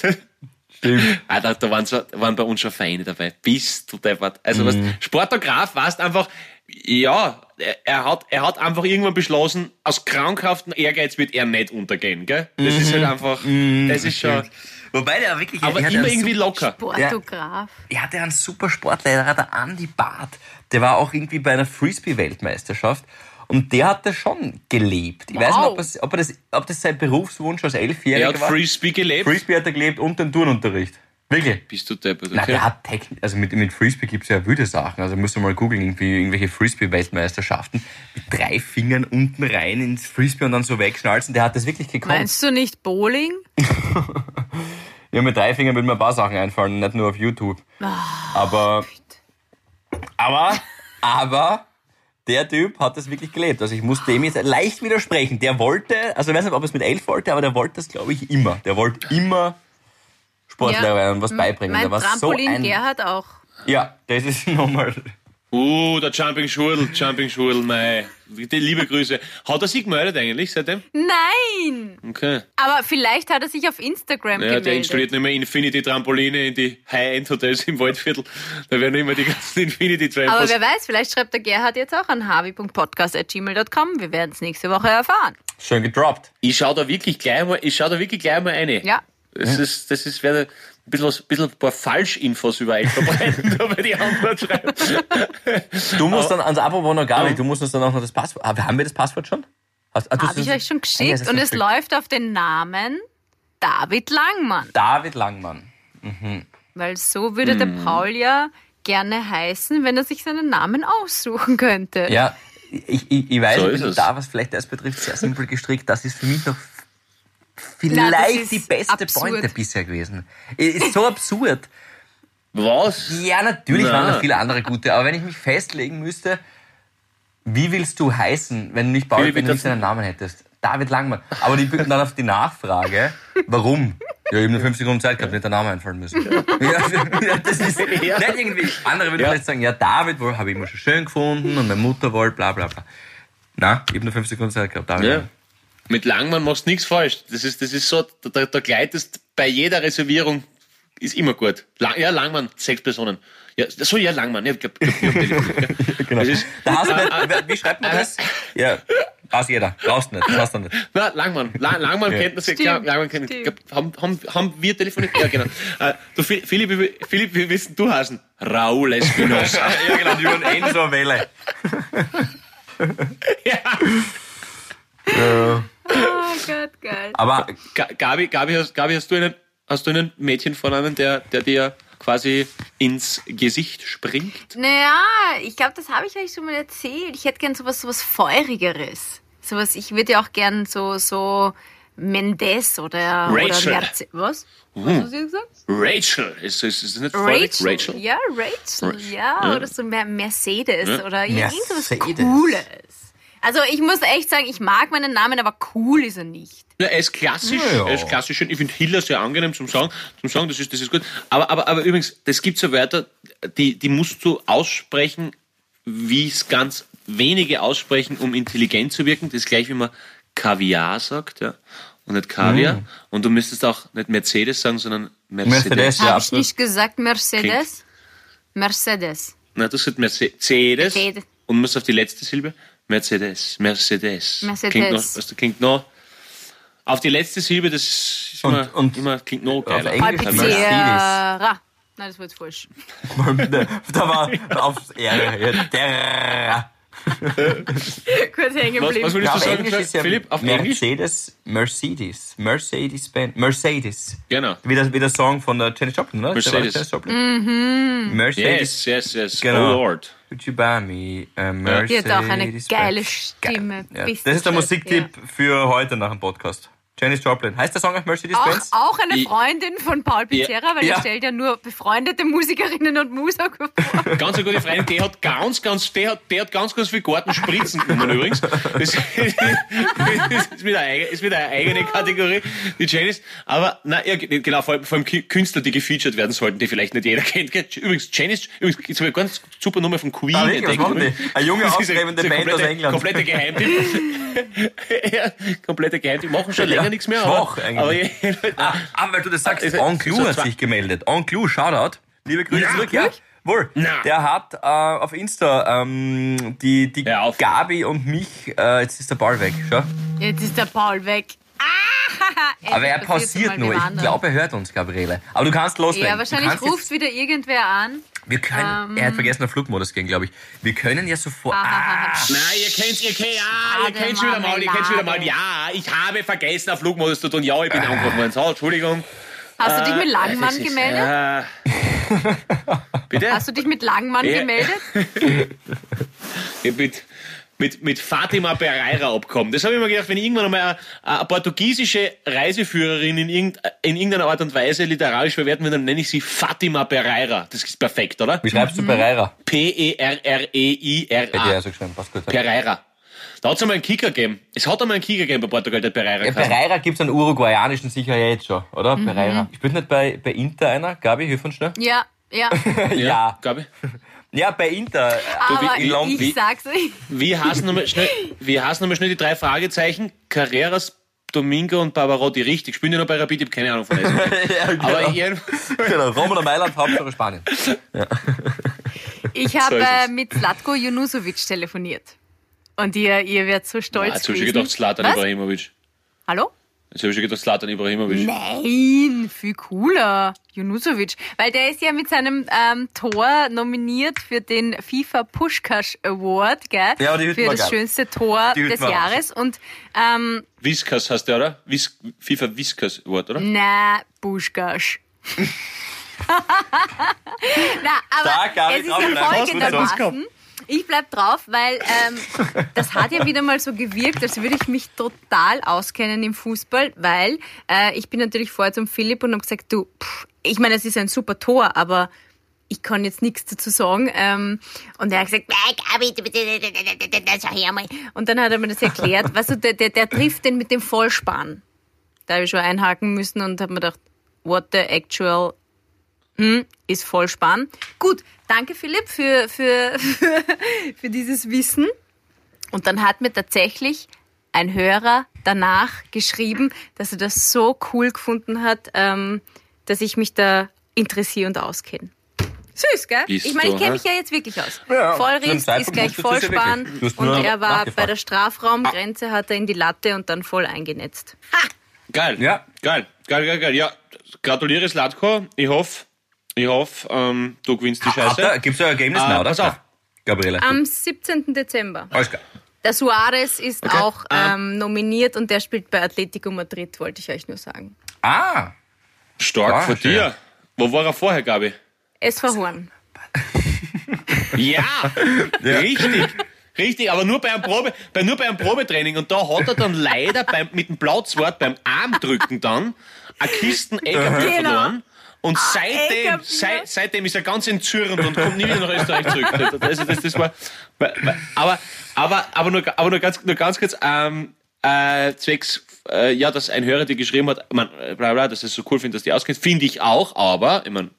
[0.79, 1.03] Stimmt.
[1.29, 3.33] Ah, da, da, waren so, da waren bei uns schon Vereine dabei.
[3.43, 4.41] Bist du deppert.
[4.45, 6.29] Also was, Sportograf warst einfach,
[6.67, 11.71] ja, er, er, hat, er hat einfach irgendwann beschlossen, aus krankhaftem Ehrgeiz wird er nicht
[11.71, 12.49] untergehen, gell?
[12.57, 14.49] Das ist halt einfach, das ist schon,
[14.93, 15.62] Wobei der wirklich.
[15.62, 16.73] aber er hat immer einen irgendwie super- locker.
[16.73, 17.71] Portograf.
[17.88, 20.38] Er hatte einen super Sportlehrer, der Andi Barth.
[20.73, 23.05] Der war auch irgendwie bei einer Frisbee-Weltmeisterschaft.
[23.48, 25.30] Und der hat das schon gelebt.
[25.30, 28.40] Ich weiß nicht, ob, es, ob, das, ob das sein Berufswunsch als Elfjähriger Er hat
[28.40, 28.48] war.
[28.48, 29.24] Frisbee gelebt.
[29.28, 30.94] Frisbee hat er gelebt und den Turnunterricht.
[31.30, 31.66] Wirklich.
[31.68, 32.52] Bist du deppert, Na, okay?
[32.52, 35.02] der hat Technik, also mit, mit Frisbee gibt's ja wilde Sachen.
[35.02, 37.82] Also musst du mal googeln, irgendwie irgendwelche Frisbee-Weltmeisterschaften
[38.14, 41.34] mit drei Fingern unten rein ins Frisbee und dann so wegschnalzen.
[41.34, 42.14] Der hat das wirklich gekonnt.
[42.14, 43.32] Meinst du nicht Bowling?
[45.11, 47.56] Ja, mit drei Fingern würden mir ein paar Sachen einfallen, nicht nur auf YouTube.
[48.34, 48.84] aber,
[50.18, 50.52] aber,
[51.00, 51.66] aber,
[52.29, 53.62] der Typ hat das wirklich gelebt.
[53.62, 55.38] Also ich muss dem jetzt leicht widersprechen.
[55.38, 57.77] Der wollte, also ich weiß nicht, ob er es mit elf wollte, aber der wollte
[57.77, 58.61] das, glaube ich, immer.
[58.64, 59.57] Der wollte immer
[60.47, 61.73] Sportlehrer werden und was beibringen.
[61.73, 63.27] Mein der war so Trampolin ein, Gerhard auch.
[63.67, 64.95] Ja, das ist nochmal.
[65.51, 68.07] Uh, der Jumping Schurl, Jumping Schurl, mei.
[68.29, 69.19] Die liebe Grüße.
[69.47, 70.83] Hat er sich gemeldet eigentlich seitdem?
[70.93, 71.99] Nein!
[72.11, 72.43] Okay.
[72.57, 74.75] Aber vielleicht hat er sich auf Instagram Ja, der gemeldet.
[74.79, 78.25] installiert nicht mehr Infinity-Trampoline in die High-End-Hotels im Waldviertel.
[78.71, 80.49] Da werden immer die ganzen Aber Infinity-Trampos.
[80.51, 84.01] wer weiß, vielleicht schreibt der Gerhard jetzt auch an harvey.podcast.gmail.com.
[84.01, 85.35] Wir werden es nächste Woche erfahren.
[85.59, 86.31] Schön gedroppt.
[86.41, 88.85] Ich schau da wirklich gleich mal, ich schau da wirklich gleich mal eine.
[88.85, 89.03] Ja.
[89.35, 90.49] Das ist, das ist, werde
[90.88, 94.72] ein bisschen, bisschen ein paar Falschinfos über euch verbreiten, da bei die Antwort schreiben.
[95.98, 98.12] Du musst dann, also apropos noch gar nicht, du musst uns dann auch noch das
[98.12, 98.44] Passwort.
[98.44, 99.44] Aber haben wir das Passwort schon?
[99.94, 101.31] Hast, ah, hast Habe ich euch schon Ah, ja, geschickt.
[101.31, 102.98] und es läuft auf den Namen
[103.61, 104.68] David Langmann.
[104.72, 105.62] David Langmann.
[106.74, 107.85] Weil so würde der Hm.
[107.85, 108.48] Paul ja
[108.85, 112.07] gerne heißen, wenn er sich seinen Namen aussuchen könnte.
[112.11, 112.37] Ja,
[112.70, 115.88] Ich, ich, ich weiß, So ich bin da, was vielleicht das betrifft, sehr simpel gestrickt.
[115.88, 116.55] Das ist für mich noch
[117.79, 119.31] vielleicht ist die beste absurd.
[119.31, 120.27] Pointe bisher gewesen.
[120.57, 121.68] Ist so absurd.
[122.53, 123.11] Was?
[123.23, 123.92] Ja, natürlich Na.
[123.92, 126.38] waren noch viele andere gute, aber wenn ich mich festlegen müsste,
[127.44, 130.44] wie willst du heißen, wenn du nicht Paul, wenn du nicht deinen Namen hättest?
[130.61, 131.23] David Langmann.
[131.40, 133.12] Aber die bitten dann auf die Nachfrage,
[133.47, 133.94] warum?
[134.33, 136.21] Ja, ich habe nur fünf Sekunden Zeit gehabt, nicht der Name einfallen müssen.
[136.23, 138.68] Ja, ja, das ist nicht irgendwie.
[138.85, 139.29] Andere würden Ja.
[139.31, 142.53] vielleicht sagen, ja, David habe ich immer schon schön gefunden und meine Mutter wollte, bla
[142.53, 142.85] bla bla.
[143.57, 145.05] Na, ich habe nur fünf Sekunden Zeit gehabt, David.
[145.09, 145.23] Ja.
[145.88, 147.18] Mit Langmann machst du nichts falsch.
[147.31, 150.44] Das ist, das ist so, da, da, da gleitest bei jeder Reservierung,
[151.01, 151.64] ist immer gut.
[151.79, 153.18] Lang, ja, Langmann, sechs Personen.
[153.57, 154.44] Ja, so, ja, Langmann.
[154.46, 155.44] Ja, glaub, glaub, glaub, glaub,
[156.09, 156.20] Genau.
[156.20, 158.16] Das ist, Da hast du nicht, wie schreibt man das?
[158.55, 158.79] Ja,
[159.31, 159.77] weiß jeder.
[159.85, 160.74] Brauchst nicht, brauchst du nicht.
[160.94, 161.53] na, Langmann.
[161.59, 162.81] Lang, Langmann kennt das ja Stimmt, klar.
[162.85, 163.31] Langmann kennt,
[163.72, 165.12] haben, haben, haben wir telefoniert?
[165.20, 165.44] Ja, genau.
[165.81, 168.20] Äh, du, Philipp, wie- Philipp, wie wissen du heißen?
[168.40, 169.59] Raul Espinosa.
[169.88, 171.29] Ja, genau, waren Enzo Welle.
[175.16, 175.62] Oh
[176.47, 177.11] Gott, geil.
[177.14, 179.35] Aber Ga- Gabi, Gabi, hast, Gabi, hast du einen,
[179.66, 182.47] hast du einen Mädchenvornamen, der, der dir quasi
[182.79, 184.55] ins Gesicht springt?
[184.57, 184.94] Naja,
[185.42, 187.14] ich glaube, das habe ich euch schon mal erzählt.
[187.16, 189.21] Ich hätte gern sowas, sowas Feurigeres.
[189.40, 191.53] Sowas, ich würde ja auch gern so, so
[191.97, 193.73] Mendes oder, oder Rachel.
[193.73, 194.47] Merce Was?
[194.75, 195.49] Was hast du gesagt?
[195.66, 196.37] Rachel.
[196.42, 197.51] Ist, ist, ist das nicht feurig?
[197.61, 197.66] Rachel.
[197.68, 197.97] Rachel?
[197.97, 198.90] Ja, Rachel.
[198.90, 199.57] Ra- Ja, ja.
[199.57, 201.05] oder so Mer Mercedes Ja.
[201.05, 202.25] oder irgend sowas Mercedes.
[202.25, 203.08] Cooles.
[203.40, 206.66] Also ich muss echt sagen, ich mag meinen Namen, aber cool ist er nicht.
[206.81, 207.87] Ja, er ist klassisch, Ja.
[207.88, 208.51] er ist klassisch schön.
[208.51, 211.03] Ich finde Hiller sehr angenehm zum Sagen, zum Sagen, das ist, das ist gut.
[211.31, 213.07] Aber, aber, aber übrigens, das gibt so Wörter,
[213.57, 215.33] die, die musst du aussprechen,
[215.85, 219.27] wie es ganz wenige aussprechen, um intelligent zu wirken.
[219.31, 219.90] Das ist gleich, wie man
[220.35, 221.55] Kaviar sagt, ja.
[222.05, 222.83] Und nicht Kaviar.
[223.11, 225.64] Und du müsstest auch nicht Mercedes sagen, sondern Mercedes.
[225.77, 227.85] Mercedes, ja, Habe ich nicht gesagt Mercedes?
[228.55, 229.37] Mercedes.
[229.55, 230.94] Na, du sagst Mercedes.
[230.94, 231.24] Mercedes.
[231.46, 232.55] Und musst auf die letzte Silbe.
[232.88, 233.59] Mercedes.
[233.59, 234.42] Mercedes.
[234.42, 234.70] Mercedes.
[234.72, 235.85] Klingt noch, du, klingt noch.
[236.85, 239.92] Auf die letzte Silbe, das ist Und- immer, und immer klingt noch geiler.
[239.92, 241.59] Englisch heißt Mercedes.
[241.98, 242.68] Nein, das war jetzt falsch.
[243.92, 244.38] da war R.
[244.96, 246.70] Ja, der.
[248.35, 249.07] Kurz hängen Was, geblieben.
[249.07, 250.27] was würdest Ja, du sagen, Englisch ist ja Philipp?
[250.31, 250.42] Auf?
[250.42, 254.16] Mercedes, Mercedes, Mercedes Benz, Mercedes.
[254.29, 254.57] Genau.
[254.64, 256.75] Wie der, wie der Song von der Janis Joplin, war Mercedes.
[256.75, 258.16] Janis Joplin.
[258.16, 258.85] Mercedes.
[258.85, 259.40] Yes, yes, yes.
[259.40, 259.71] Genau.
[259.71, 260.14] Oh Lord.
[260.31, 262.05] Would you buy me a Die Mercedes?
[262.12, 263.03] hat auch eine geile?
[263.05, 263.87] Stimme.
[263.94, 266.68] Ja, das ist der Musiktipp für heute nach dem Podcast.
[267.00, 267.56] Janis Joplin.
[267.56, 268.68] Heißt der Song auch Auch, Mercedes-Benz?
[268.72, 270.94] auch eine Ich- Freundin von Paul Pizzerra, weil Ja.
[270.96, 273.68] er stellt ja nur befreundete Musikerinnen und Musiker vor.
[274.18, 277.00] Ganz eine gute Freundin, die hat ganz, ganz, der hat, der hat ganz, ganz viel
[277.02, 278.40] Gartenspritzen genommen übrigens.
[278.40, 278.96] Das ist,
[280.64, 282.40] wieder eine, eigene- ist wieder eine eigene Kategorie,
[282.78, 283.20] die Janice.
[283.46, 286.94] Aber, na, ja, genau, vor allem, vor allem Künstler, die gefeatured werden sollten, die vielleicht
[286.94, 287.54] nicht jeder kennt.
[287.76, 290.80] Übrigens, Janice, übrigens, jetzt habe ich eine ganz super Nummer von Queen Ah, entdeckt.
[291.34, 292.92] Eine junge, aufstrebende Band aus komplette- England.
[292.92, 293.68] Komplette Geheimtipp.
[295.12, 295.32] ja,
[295.66, 296.30] komplette Geheimtipp.
[296.30, 297.20] Machen schon länger Ja, nichts mehr.
[297.20, 298.12] schwach aber, eigentlich.
[298.22, 301.03] aber Ah, ah, weil du das sagst, Also, Enclou so hat sich gemeldet.
[301.07, 301.98] Enclou, Shoutout.
[302.24, 302.92] Liebe Grüße Ja, zurück.
[302.92, 303.22] Ja, wirklich?
[303.44, 303.70] wohl.
[303.74, 304.03] Na.
[304.05, 307.38] Der hat äh, auf Insta ähm, die, die auf.
[307.38, 309.83] Gabi und mich, äh, jetzt ist der Ball weg, schau.
[310.18, 311.37] Jetzt ist der Paul weg.
[311.59, 311.64] Ah,
[312.74, 313.74] Aber er pausiert nur.
[313.74, 315.20] Ich glaube, er hört uns, Gabriele.
[315.35, 316.09] Aber du kannst loslegen.
[316.09, 318.01] Ja, wahrscheinlich ruft wieder irgendwer an.
[318.29, 320.31] Wir können, ähm, Er hat vergessen, auf Flugmodus gehen, glaube ich.
[320.62, 321.55] Wir können ja sofort.
[321.57, 324.71] Ah, Ah, Nein, ihr kennt, ihr kennt, ja, ihr Schade, kennt schon wieder mal, ihr
[324.73, 327.81] kennt schon wieder mal, ja, ich habe vergessen, auf Flugmodus zu tun, ja, ich bin
[327.81, 329.03] angerufen worden, so, Entschuldigung.
[329.59, 331.47] Hast du dich mit Äh, Langmann ist, gemeldet?
[331.64, 331.75] Äh,
[333.09, 333.33] bitte?
[333.33, 334.38] Hast du dich mit Langmann Ja.
[334.41, 334.77] gemeldet?
[336.62, 337.05] Ja, mit,
[337.59, 339.53] mit, mit Fatima Pereira abkommen.
[339.53, 343.59] Das habe ich mir gedacht, wenn ich irgendwann einmal eine, eine portugiesische Reiseführerin in, irgend,
[343.83, 347.49] in irgendeiner Art und Weise literarisch verwerten will, dann nenne ich sie Fatima Pereira.
[347.51, 348.40] Das ist perfekt, oder?
[348.42, 348.87] Wie schreibst du.
[348.87, 349.35] Pereira?
[349.44, 351.61] P-E-R-R-E-I-R-A.
[351.61, 352.25] so geschrieben, passt gut.
[352.27, 352.81] Pereira.
[353.40, 354.40] Da hat es einmal einen Kicker gegeben.
[354.55, 356.25] Es hat einmal einen Kicker gegeben bei Portugal, der Pereira.
[356.25, 356.33] Ja.
[356.33, 358.97] Pereira gibt es einen uruguayanischen sicher jetzt schon, oder?
[358.97, 359.07] Mhm.
[359.07, 359.49] Pereira.
[359.55, 360.94] Spielt nicht bei, bei Inter einer?
[360.97, 361.73] Gabi, hilf uns schnell.
[361.79, 362.51] Ja, ja.
[362.94, 363.38] Ja.
[363.42, 363.66] Gabi.
[364.33, 365.17] Ja, bei Inter.
[365.17, 366.21] äh, Aber in London.
[366.21, 366.91] ich sag's euch.
[367.09, 368.09] Wie heißen nochmal schnell,
[368.41, 370.12] wie nochmal schnell die drei Fragezeichen?
[370.29, 370.99] Carreras,
[371.33, 372.43] Domingo und Barbarotti.
[372.43, 373.41] Richtig, spielen die noch bei Rapid?
[373.41, 374.17] Ich habe keine Ahnung von Essen.
[374.59, 374.85] ja, genau.
[374.88, 375.41] Aber jeden,
[375.77, 376.11] genau.
[376.11, 377.43] Rom oder Mailand, Hauptsache Spanien.
[379.35, 382.17] Ich habe äh, mit Zlatko Junusovic telefoniert.
[382.77, 385.07] Und ihr, ihr werdet so stolz jetzt habe ich gedacht, Slatan?
[385.07, 385.73] Ibrahimovic.
[386.27, 386.51] Hallo?
[386.90, 388.27] Jetzt habe ich schon gedacht, Slatan Ibrahimovic.
[388.27, 390.33] Nein, viel cooler.
[390.53, 391.14] Junusovic.
[391.37, 396.94] Weil der ist ja mit seinem ähm, Tor nominiert für den FIFA Pushkash Award, gell?
[396.98, 397.68] Ja, aber die Hütten Für das geil.
[397.70, 399.31] schönste Tor Die des Jahres.
[399.31, 399.61] Und
[399.94, 401.62] ähm, Viskas heißt der, oder?
[401.66, 403.40] Vis, FIFA Viskas Wort, oder?
[403.40, 405.01] na, Pushkash.
[407.83, 410.27] na, aber Da, es ist ja folgendermaßen.
[410.68, 412.18] Ich bleib drauf, weil ähm,
[412.74, 416.92] das hat ja wieder mal so gewirkt, als würde ich mich total auskennen im Fußball,
[416.96, 417.38] weil
[417.70, 420.85] äh, ich bin natürlich vorher zum Philipp und habe gesagt, du, pff, ich meine, es
[420.85, 422.11] ist ein super Tor, aber
[422.68, 424.11] ich kann jetzt nichts dazu sagen.
[424.14, 424.61] Ähm,
[424.98, 427.72] und er hat gesagt, "Nein, Gabi, du- du- du- du- du- du- du- schau her
[427.72, 427.87] mal.
[428.12, 429.35] Und dann hat er mir das erklärt.
[429.35, 431.62] Weißt du, der, der, der trifft den mit dem Vollspann.
[432.26, 434.00] Da habe ich schon einhaken müssen und habe mir gedacht,
[434.44, 435.54] what the actual
[436.38, 437.68] hm, ist Vollspann.
[437.98, 440.44] Gut, danke Philipp für, für, für,
[440.96, 441.87] für dieses Wissen.
[442.70, 444.09] Und dann hat mir tatsächlich
[444.53, 449.40] ein Hörer danach geschrieben, dass er das so cool gefunden hat, ähm,
[449.87, 452.11] dass ich mich da interessiere und auskenne.
[452.74, 453.24] Süß, gell?
[453.27, 454.81] Bist ich meine, ich kenne mich ja jetzt wirklich aus.
[454.88, 456.74] Ja, Vollriss ist gleich es ja
[457.16, 461.37] und er war bei der Strafraumgrenze, hat er in die Latte und dann voll eingenetzt.
[462.12, 462.40] Geil.
[462.40, 462.64] Ja.
[462.83, 463.07] Geil.
[463.27, 463.74] Geil, geil, geil.
[463.74, 463.92] Ja,
[464.42, 465.46] gratuliere Slatko.
[465.57, 466.07] Ich hoffe,
[466.59, 468.59] ich hoffe, ähm, du gewinnst die Scheiße.
[468.61, 469.23] Gibt es ein Ergebnis?
[469.23, 469.51] Ah, Nein, oder?
[469.51, 469.81] pass auf.
[470.25, 470.62] Gabriele.
[470.62, 471.55] Am 17.
[471.55, 472.07] Dezember.
[472.11, 472.42] Alles klar.
[472.85, 473.97] Der Suarez ist Okay.
[473.99, 474.55] auch Ah.
[474.55, 477.97] ähm, nominiert und der spielt bei Atletico Madrid, wollte ich euch nur sagen.
[478.23, 478.73] Ah,
[479.40, 480.35] Stark Ah, von dir.
[480.77, 481.73] Wo war er vorher, Gabi?
[482.21, 482.90] SV Horn.
[484.57, 484.83] Ja,
[485.62, 486.27] richtig.
[486.77, 489.16] Richtig, aber nur bei einem, Probe, bei, nur bei einem Probetraining.
[489.16, 492.94] Und da hat er dann leider beim, mit dem Platzwort beim Armdrücken dann
[493.38, 494.68] eine Kisten Eckerbier Genau.
[494.71, 495.03] verloren.
[495.40, 496.40] Und seitdem, Eckerbier.
[496.42, 499.81] seit, seitdem ist er ganz entzürnt und kommt nie wieder nach Österreich zurück.
[499.81, 500.53] Also das, das war,
[501.55, 501.79] aber,
[502.14, 506.70] aber, aber, nur, aber nur, ganz, nur ganz kurz, ähm, äh, zwecks, äh, ja, dass
[506.70, 509.22] ein Hörer dir geschrieben hat, man, äh, bla, bla, dass es so cool findet, dass
[509.22, 511.11] die auskennt, finde ich auch, aber, ich mein,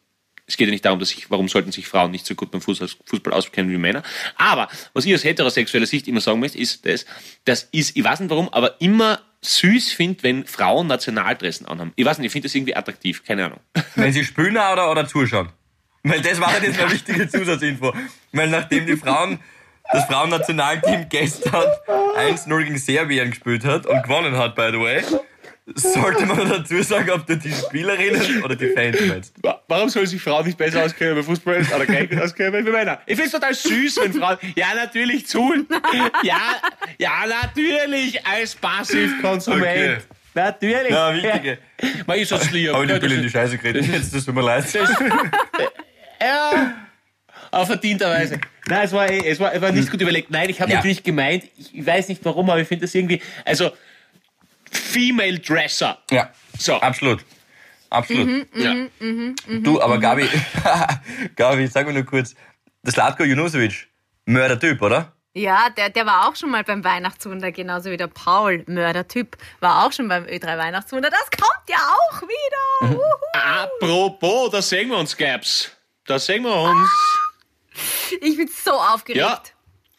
[0.49, 2.61] es geht ja nicht darum, dass ich, warum sollten sich Frauen nicht so gut beim
[2.61, 4.01] Fußball, Fußball auskennen wie Männer.
[4.35, 7.05] Aber was ich aus heterosexueller Sicht immer sagen möchte, ist das,
[7.45, 11.93] das ist, ich weiß nicht warum, aber immer süß finde, wenn Frauen Nationaldressen anhaben.
[11.95, 13.59] Ich weiß nicht, ich finde das irgendwie attraktiv, keine Ahnung.
[13.95, 15.49] wenn sie spielen oder, oder zuschauen.
[16.03, 17.93] Weil das war halt jetzt eine wichtige Zusatzinfo.
[18.31, 19.39] Weil nachdem die Frauen,
[19.91, 21.65] das Frauennationalteam gestern
[22.17, 25.03] 1-0 gegen Serbien gespielt hat und gewonnen hat, by the way,
[25.75, 29.33] sollte man dazu sagen, ob du die Spielerinnen oder die Fans meinst.
[29.43, 32.71] Wa- Warum soll sich Frauen nicht besser auskennen bei Fußball oder gleich gut auskennen wie
[32.71, 32.99] Männer?
[33.05, 35.67] Ich finde es total süß, wenn Frauen, ja, natürlich zuhlen.
[36.23, 36.39] Ja,
[36.97, 39.63] ja, natürlich als Passivkonsument.
[39.63, 39.97] Okay.
[40.35, 40.91] Natürlich.
[40.91, 41.57] Ja, wichtige.
[42.05, 42.73] Man ist das lieb.
[42.73, 43.85] Aber ich bin in die das, Scheiße geredet.
[43.91, 44.65] Jetzt tut mir leid.
[46.21, 46.73] ja,
[47.51, 48.39] auf verdienterweise.
[48.67, 50.29] Nein, es war, eh- es war, es war nicht gut überlegt.
[50.29, 50.77] Nein, ich habe Ja.
[50.77, 53.71] natürlich gemeint, ich, ich weiß nicht warum, aber ich finde das irgendwie, also,
[54.71, 55.97] Female Dresser.
[56.11, 56.75] Ja, So.
[56.75, 57.23] absolut.
[57.91, 58.47] Absolut.
[58.53, 58.75] Ja.
[59.47, 60.29] Du, aber Gabi,
[61.35, 62.35] Gabi, sag mir nur kurz,
[62.83, 63.87] das Latko Junusovic,
[64.25, 65.13] Mördertyp, oder?
[65.33, 69.85] Ja, der, der war auch schon mal beim Weihnachtswunder, genauso wie der Paul, Mördertyp, war
[69.85, 71.09] auch schon beim Ö3 Weihnachtswunder.
[71.09, 72.93] Das kommt ja auch wieder.
[72.95, 73.01] Uhu.
[73.33, 75.71] Apropos, da sehen wir uns, Gaps.
[76.05, 76.89] Da sehen wir uns.
[78.21, 79.19] Ich bin so aufgeregt.
[79.25, 79.41] Ja.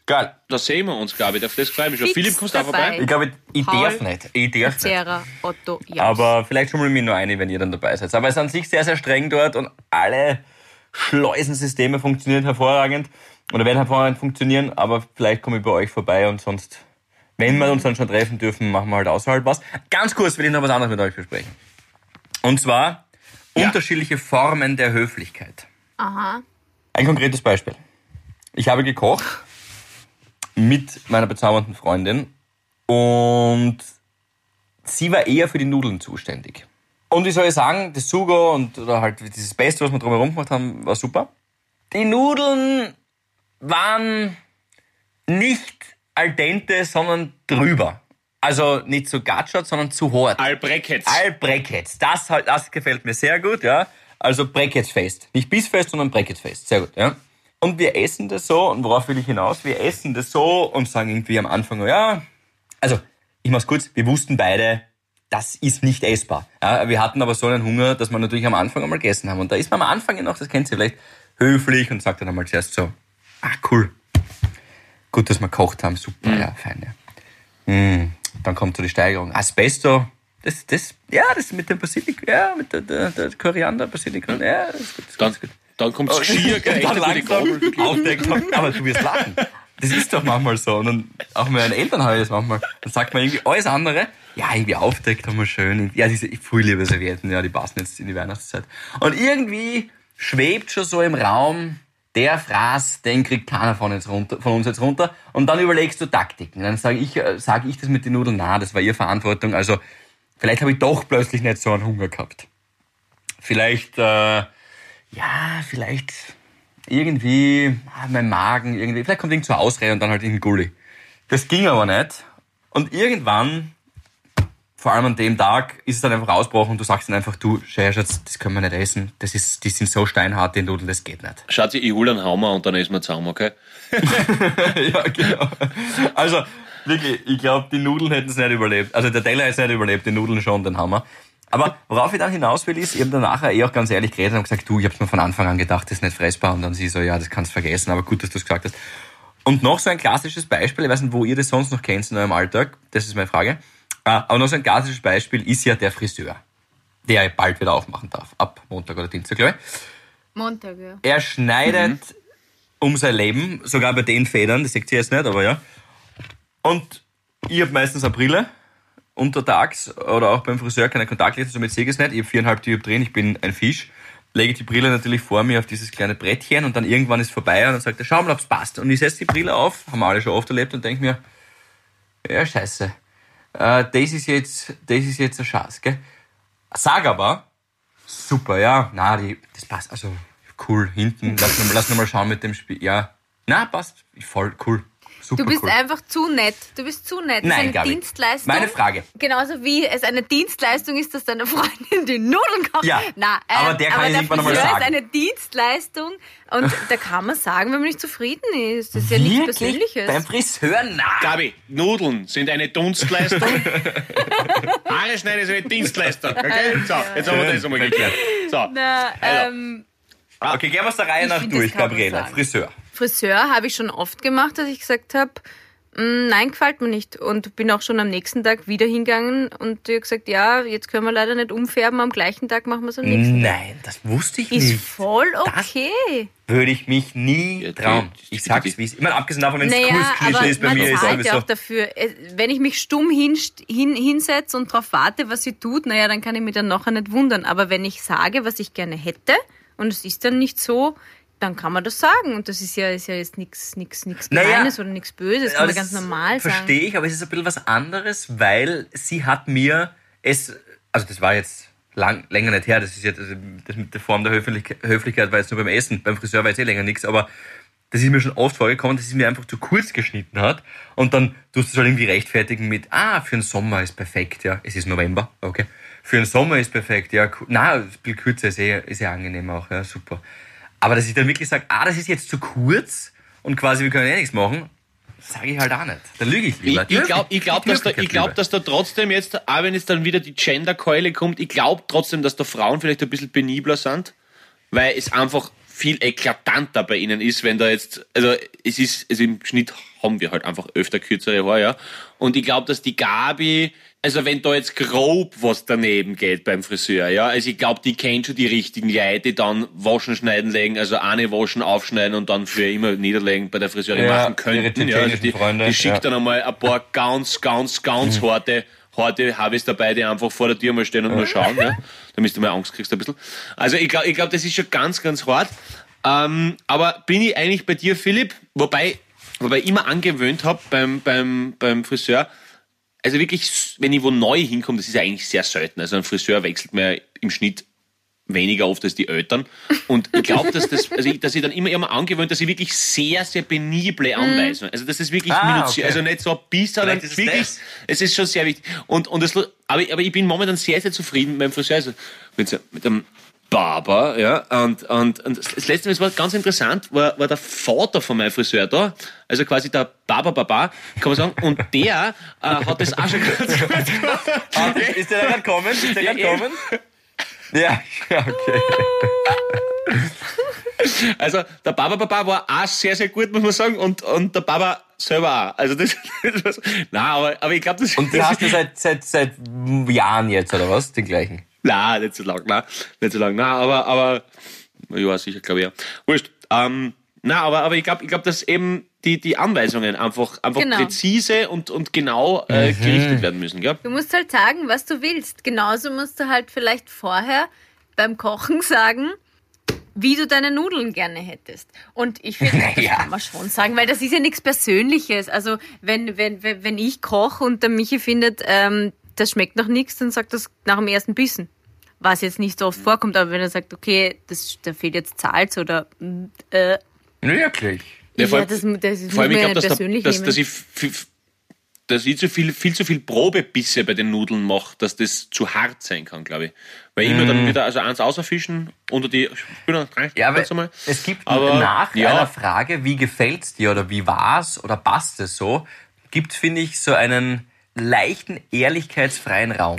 [0.07, 0.35] Geil.
[0.49, 1.39] Da sehen wir uns, Gabi.
[1.39, 2.09] Das freut mich schon.
[2.09, 2.99] Philipp, kommst du vorbei?
[3.01, 4.31] Ich glaube, ich Paul, darf nicht.
[4.33, 4.81] Ich darf nicht.
[4.81, 6.03] Sarah, Otto, ja.
[6.03, 8.13] Aber vielleicht schummeln wir nur eine, wenn ihr dann dabei seid.
[8.15, 10.41] Aber es ist an sich sehr, sehr streng dort und alle
[10.93, 13.09] Schleusensysteme funktionieren hervorragend
[13.53, 14.73] oder werden hervorragend funktionieren.
[14.73, 16.81] Aber vielleicht komme ich bei euch vorbei und sonst,
[17.37, 19.61] wenn wir uns dann schon treffen dürfen, machen wir halt außerhalb was.
[19.91, 21.51] Ganz kurz will ich noch was anderes mit euch besprechen.
[22.43, 23.05] Und zwar
[23.57, 23.67] Ja.
[23.67, 25.67] unterschiedliche Formen der Höflichkeit.
[25.99, 26.43] Aha.
[26.93, 27.75] Ein konkretes Beispiel.
[28.55, 29.25] Ich habe gekocht
[30.55, 32.33] mit meiner bezaubernden Freundin
[32.87, 33.79] und
[34.85, 36.67] sie war eher für die Nudeln zuständig.
[37.09, 40.31] Und wie soll ich sagen, das Sugo und oder halt dieses Beste, was wir drumherum
[40.31, 41.29] gemacht haben, war super.
[41.93, 42.95] Die Nudeln
[43.61, 44.37] waren
[45.27, 48.01] nicht al dente, sondern drüber.
[48.41, 50.41] Also nicht so gatschert, sondern zu hart.
[50.41, 51.07] Albreckets.
[51.07, 51.99] All Brackets.
[51.99, 53.87] Das, halt- das gefällt mir sehr gut, ja.
[54.19, 55.29] Also Brackets fest.
[55.35, 56.69] Nicht Bissfest, sondern Brackets fest.
[56.69, 57.17] Sehr gut, ja.
[57.61, 59.65] Und wir essen das so, und worauf will ich hinaus?
[59.65, 62.23] Wir essen das so und sagen irgendwie am Anfang, ja,
[62.81, 62.99] also,
[63.43, 64.83] ich mach's kurz, wir wussten beide,
[65.29, 66.49] das ist nicht essbar.
[66.63, 69.41] Ja, wir hatten aber so einen Hunger, dass wir natürlich am Anfang einmal gegessen haben.
[69.41, 70.97] Und da ist man am Anfang noch, das kennt ihr vielleicht,
[71.37, 72.91] höflich und sagt dann einmal zuerst so,
[73.43, 73.93] ah, cool.
[75.13, 76.83] Gut, dass wir gekocht haben, super, ja, fein,
[77.67, 77.73] ja.
[77.73, 79.35] Mm, dann kommt so die Steigerung.
[79.35, 80.07] Asbesto,
[80.43, 84.73] das, das, ja, das mit dem Basilikum, ja, mit der, der, der Koriander, Basilikum, ja,
[84.73, 85.05] das ist gut.
[85.05, 85.51] Das ist Dann, gut.
[85.81, 86.81] Dann kommt Schier, gell?
[86.83, 89.35] dann langsam aufdeckt, aber du wirst lachen.
[89.81, 90.77] Das ist doch manchmal so.
[90.77, 92.61] Und dann, auch mit meinen Eltern habe ich das manchmal.
[92.83, 94.09] Dann sagt man irgendwie alles andere.
[94.37, 95.91] Ja, irgendwie aufdeckt haben wir schön.
[95.95, 98.65] Ja, diese frühlebe Servietten, ja, die passen jetzt in die Weihnachtszeit.
[99.01, 101.81] Und irgendwie schwebt schon so im Raum,
[102.15, 105.15] der Fraß, den kriegt keiner von uns, runter, von uns jetzt runter.
[105.33, 106.63] Und dann überlegst du Taktiken.
[106.63, 109.55] Dann sage ich, äh, sag ich das mit den Nudeln, na, das war ihre Verantwortung.
[109.55, 109.79] Also,
[110.37, 112.49] vielleicht habe ich doch plötzlich nicht so einen Hunger gehabt.
[113.41, 114.43] Vielleicht, äh,
[115.13, 116.13] ja, vielleicht
[116.87, 120.41] irgendwie, ah, mein Magen, irgendwie, vielleicht kommt irgend zur Ausrede und dann halt in den
[120.41, 120.73] Gulli.
[121.29, 122.25] Das ging aber nicht.
[122.71, 123.73] Und irgendwann,
[124.77, 127.37] vor allem an dem Tag, ist es dann einfach ausgebrochen und du sagst dann einfach,
[127.37, 129.13] du, Schatz, das können wir nicht essen.
[129.19, 131.45] Das ist, die sind so steinhart, die Nudeln, das geht nicht.
[131.49, 133.53] Schatzi, ich hol einen Hammer und dann essen wir zusammen, okay?
[133.93, 135.49] ja, genau.
[136.15, 136.45] Also,
[136.85, 138.95] wirklich, ich glaube, die Nudeln hätten es nicht überlebt.
[138.95, 141.05] Also der Teller ist nicht überlebt, die Nudeln schon, den Hammer.
[141.51, 144.13] Aber worauf ich dann hinaus will, ist, ich habe dann nachher eh auch ganz ehrlich
[144.13, 146.55] geredet und gesagt, du, ich habe mir von Anfang an gedacht, das ist nicht fressbar.
[146.55, 148.65] Und dann sie so, ja, das kannst du vergessen, aber gut, dass du es gesagt
[148.65, 148.77] hast.
[149.43, 152.09] Und noch so ein klassisches Beispiel, ich weiß nicht, wo ihr das sonst noch kennt
[152.11, 153.59] in eurem Alltag, das ist meine Frage.
[154.05, 156.37] Ah, Aber noch so ein klassisches Beispiel ist ja der Friseur,
[157.09, 158.35] der bald wieder aufmachen darf.
[158.39, 159.81] Ab Montag oder Dienstag, glaube ich.
[160.35, 160.99] Montag, ja.
[161.03, 162.15] Er schneidet
[162.79, 165.61] um sein Leben, sogar bei den Federn, das seht ihr jetzt nicht, aber ja.
[166.63, 167.03] Und
[167.49, 168.47] ich habe meistens eine Brille
[169.21, 172.13] untertags oder auch beim Friseur keine Kontaktlinsen, somit sehe ich es nicht.
[172.13, 173.91] Ich habe viereinhalb Dioptrien, ich bin ein Fisch.
[174.33, 177.67] Lege die Brille natürlich vor mir auf dieses kleine Brettchen und dann irgendwann ist vorbei
[177.67, 178.79] und dann sagt er, schau mal, ob's passt.
[178.79, 181.19] Und ich setze die Brille auf, haben wir alle schon oft erlebt und denke mir,
[182.29, 182.93] ja, scheiße.
[183.55, 185.99] Äh, das ist jetzt, das ist jetzt ein Schatz, gell?
[186.73, 187.49] Sag aber,
[188.07, 190.17] super, ja, na, die, das passt, also,
[190.69, 193.13] cool, hinten, lass noch, mal- lass noch mal schauen mit dem Spiel, ja,
[193.47, 194.85] na, passt, voll cool,
[195.23, 195.71] super Du bist cool.
[195.71, 196.55] einfach zu nett.
[196.77, 197.45] Du bist zu nett.
[197.45, 197.89] Das Nein, ist eine Gabi.
[197.91, 198.55] Dienstleistung.
[198.55, 199.05] Meine Frage.
[199.19, 202.85] Genauso wie es eine Dienstleistung ist, dass deine Freundin die Nudeln kocht.
[202.85, 204.77] Ja, Na, ähm, aber der kann ich irgendwann noch mal sagen.
[204.79, 206.13] ist eine Dienstleistung
[206.51, 208.43] und da kann man sagen, wenn man nicht zufrieden
[208.79, 208.95] ist.
[208.95, 210.07] Das ist ja nichts Persönliches.
[210.07, 211.05] Beim Friseur, na.
[211.23, 213.41] Gabi, Nudeln sind eine Dunstleistung.
[213.43, 216.31] Haare schneiden ist eine Dienstleistung.
[216.31, 216.79] Okay?
[216.87, 218.13] So, jetzt haben wir das einmal geklärt.
[218.51, 218.67] So.
[218.73, 219.49] Na, Also.
[219.51, 219.85] ähm,
[220.43, 222.25] Okay, gehen wir es der Reihe nach durch, das Gabriela.
[222.25, 222.73] Friseur.
[223.01, 225.33] Friseur habe ich schon oft gemacht, dass ich gesagt habe,
[225.97, 227.17] "Mm, nein, gefällt mir nicht.
[227.17, 230.89] Und bin auch schon am nächsten Tag wieder hingegangen und die hat gesagt, ja, jetzt
[230.89, 233.53] können wir leider nicht umfärben, am gleichen Tag machen wir es am nächsten Tag.
[233.59, 234.81] Nein, das wusste ich Ist nicht.
[234.85, 236.29] voll Das- okay.
[236.47, 238.13] Würde ich mich nie Ja, trauen.
[238.29, 240.61] Ich sag's die- wie es Ich meine, abgesehen davon, wenn es Naja, Kursklischee aber ist,
[240.61, 241.89] bei mir ist ja auch dafür.
[241.97, 246.07] Es- Wenn ich mich stumm hin, hin, hinsetze und darauf warte, was sie tut, naja,
[246.09, 247.45] dann kann ich mich dann nachher nicht wundern.
[247.47, 249.33] Aber wenn ich sage, was ich gerne hätte
[249.77, 250.97] und es ist dann nicht so,
[251.41, 252.35] dann kann man das sagen.
[252.35, 255.55] Und das ist ja, ist ja jetzt nichts nichts nichts Naja, oder nichts Böses.
[255.55, 256.55] Kann man ganz normal sagen.
[256.55, 260.57] Verstehe ich, aber es ist ein bisschen was anderes, weil sie hat mir es,
[260.93, 263.35] also das war jetzt lang, länger nicht her, das ist jetzt, also
[263.67, 266.51] das mit der Form der Höflich, Höflichkeit war jetzt nur beim Essen, beim Friseur war
[266.51, 267.29] jetzt eh länger nichts, aber
[267.91, 270.63] das ist mir schon oft vorgekommen, dass sie mir einfach zu kurz geschnitten hat
[270.95, 274.45] und dann tust du es halt irgendwie rechtfertigen mit, ah, für den Sommer ist perfekt,
[274.45, 275.67] ja, es ist November, okay,
[276.03, 279.51] für den Sommer ist perfekt, ja, na, ein bisschen kürzer ist eh, ist eh angenehm
[279.51, 280.23] auch, ja, super.
[280.81, 283.13] Aber dass ich dann wirklich sage, ah, das ist jetzt zu kurz
[283.43, 284.69] und quasi wir können eh nichts machen,
[285.21, 286.01] sage ich halt auch nicht.
[286.19, 286.87] Da lüge ich Ich, lieber.
[286.89, 289.91] ich glaube, ich glaub, dass, da, ich glaub, dass da trotzdem jetzt, auch wenn jetzt
[289.91, 293.77] dann wieder die Gender-Keule kommt, ich glaube trotzdem, dass da Frauen vielleicht ein bisschen penibler
[293.77, 294.15] sind,
[294.71, 299.23] weil es einfach viel eklatanter bei ihnen ist, wenn da jetzt, also es ist, also
[299.23, 301.77] im Schnitt haben wir halt einfach öfter kürzere Haare, ja.
[302.19, 306.63] Und ich glaube, dass die Gabi, also wenn da jetzt grob was daneben geht beim
[306.63, 310.51] Friseur, ja, also ich glaube, die kennt schon die richtigen Leute, die dann waschen, schneiden,
[310.51, 314.37] legen, also eine waschen, aufschneiden und dann für immer niederlegen bei der Friseurin Ja, machen
[314.37, 314.89] könnten.
[314.89, 316.01] Ja, also die, Freunde, die schickt ja.
[316.01, 318.65] dann einmal ein paar ganz, ganz, ganz harte,
[318.97, 321.77] harte Habis dabei, die einfach vor der Tür mal stehen und nur schauen, ja,
[322.17, 323.17] damit du mal Angst kriegst ein bisschen.
[323.57, 325.49] Also ich glaube, ich glaub, das ist schon ganz, ganz hart.
[326.07, 328.99] Ähm, aber bin ich eigentlich bei dir, Philipp, wobei,
[329.41, 332.31] wobei ich immer angewöhnt habe beim, beim, beim Friseur,
[333.03, 335.81] also wirklich, wenn ich wo neu hinkomme, das ist ja eigentlich sehr selten.
[335.81, 337.65] Also ein Friseur wechselt mir im Schnitt
[338.27, 339.45] weniger oft als die Eltern.
[339.89, 342.47] Und ich glaube, dass, das, also ich, dass ich dann immer, immer angewöhnt, dass ich
[342.47, 345.85] wirklich sehr, sehr penible Anweisungen, also das ist wirklich Ah, minutiös, okay.
[345.87, 347.59] also nicht so ein bisschen, sondern wirklich, das.
[347.89, 348.65] es ist schon sehr wichtig.
[348.87, 349.51] Und, und das, aber,
[349.91, 351.93] aber ich bin momentan sehr, sehr zufrieden mit dem Friseur, also
[352.37, 353.05] mit, so- mit dem
[353.51, 357.37] Barber, ja, und, und, und das letzte Mal, das war ganz interessant, war, war der
[357.37, 358.95] Vater von meinem Friseur da,
[359.27, 360.69] also quasi der Barber Baba,
[361.01, 364.21] kann man sagen, und der äh, hat das auch schon ganz gut gemacht.
[364.55, 365.67] Ah, ist der da gerade kommen?
[365.73, 366.39] Ist der Ja, gerade eben.
[366.39, 366.53] kommen?
[367.53, 368.61] Ja, ja, okay.
[371.19, 374.41] Also der Baba Baba war auch sehr, sehr gut, muss man sagen, und, und der
[374.43, 375.59] Baba selber auch.
[375.59, 376.61] Also das, das was,
[376.91, 379.33] nein, aber, aber ich glaube, das Und den das hast du seit, seit, seit
[379.89, 380.93] Jahren jetzt, oder was?
[380.93, 381.43] Den gleichen?
[381.63, 382.63] Nein, nicht so lang, nein,
[383.01, 384.23] nicht so lang, nein, aber, aber,
[384.91, 385.73] ja, sicher, glaube ich, ja.
[386.07, 390.39] Wurscht, ähm, nein, aber, aber ich glaube, ich glaub, dass eben die, die Anweisungen einfach,
[390.43, 390.77] einfach Genau.
[390.77, 393.79] präzise und, und genau äh, gerichtet werden müssen, gell?
[393.83, 395.43] Du musst halt sagen, was du willst.
[395.45, 397.49] Genauso musst du halt vielleicht vorher
[397.97, 399.11] beim Kochen sagen,
[399.95, 401.71] wie du deine Nudeln gerne hättest.
[401.95, 402.97] Und ich finde, das Naja.
[402.97, 405.29] kann man schon sagen, weil das ist ja nichts Persönliches.
[405.29, 409.67] Also wenn, wenn, wenn, wenn ich koche und der Michi findet, ähm, das schmeckt noch
[409.67, 411.49] nichts, dann sagt das nach dem ersten Bissen.
[411.99, 415.21] Was jetzt nicht so oft vorkommt, aber wenn er sagt, okay, das, da fehlt jetzt
[415.21, 416.79] Salz oder mm, äh,
[417.21, 417.83] Wirklich.
[418.17, 420.37] Ja, vor Ja, das, das muss Vor allem, ich glaube, dass, da- persönlich dass, dass
[420.39, 420.49] ich
[421.91, 425.53] dass ich zu viel, viel zu viel Probebisse bei den Nudeln mache, dass das zu
[425.53, 426.53] hart sein kann, glaube ich.
[426.95, 430.13] Weil immer dann wieder also eins außerfischen unter die Spüler rein.
[430.15, 430.19] Mm.
[430.19, 430.71] Ja, aber normal.
[430.87, 432.11] es gibt Aber, nach ja.
[432.11, 435.67] einer Frage, wie gefällt's dir oder wie war's oder passt es so,
[436.11, 439.79] gibt finde ich so einen leichten ehrlichkeitsfreien Raum.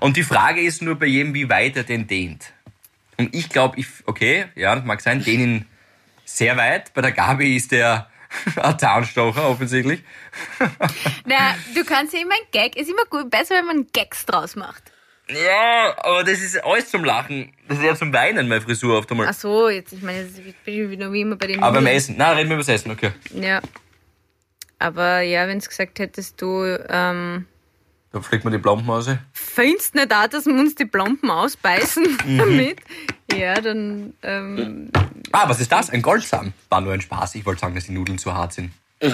[0.00, 2.52] Und die Frage ist nur bei jedem, wie weit er den dehnt.
[3.16, 5.66] Und ich glaube, ich, okay, ja, das mag sein, dehn ihn
[6.24, 6.92] sehr weit.
[6.94, 8.08] Bei der Gabi ist der
[8.56, 10.02] ein Zahnstocher offensichtlich.
[11.24, 14.56] Na, du kannst ja immer ein Gag, ist immer gut, besser, wenn man Gags draus
[14.56, 14.94] macht.
[15.28, 17.52] Ja, aber das ist alles zum Lachen.
[17.66, 19.26] Das ist ja zum Weinen, meine Frisur oft einmal.
[19.28, 21.62] Ach so, jetzt, ich meine, jetzt bin ich wieder wie immer bei dem.
[21.62, 21.86] Aber beim.
[21.86, 22.16] Essen.
[22.18, 23.12] Nein, reden wir über das Essen, okay.
[23.32, 23.62] Ja.
[24.78, 27.46] Aber ja, wenn du gesagt hättest, du ähm,
[28.12, 29.08] Da fliegt man die Plomben raus.
[29.32, 32.38] findest nicht auch, dass wir uns die Plomben ausbeißen Mhm.
[32.38, 32.76] damit,
[33.32, 34.90] ja, dann ähm,
[35.32, 35.90] Ah, was ist das?
[35.90, 36.52] Ein Goldsam.
[36.68, 37.34] War nur ein Spaß.
[37.36, 38.72] Ich wollte sagen, dass die Nudeln zu hart sind.
[39.02, 39.10] ja,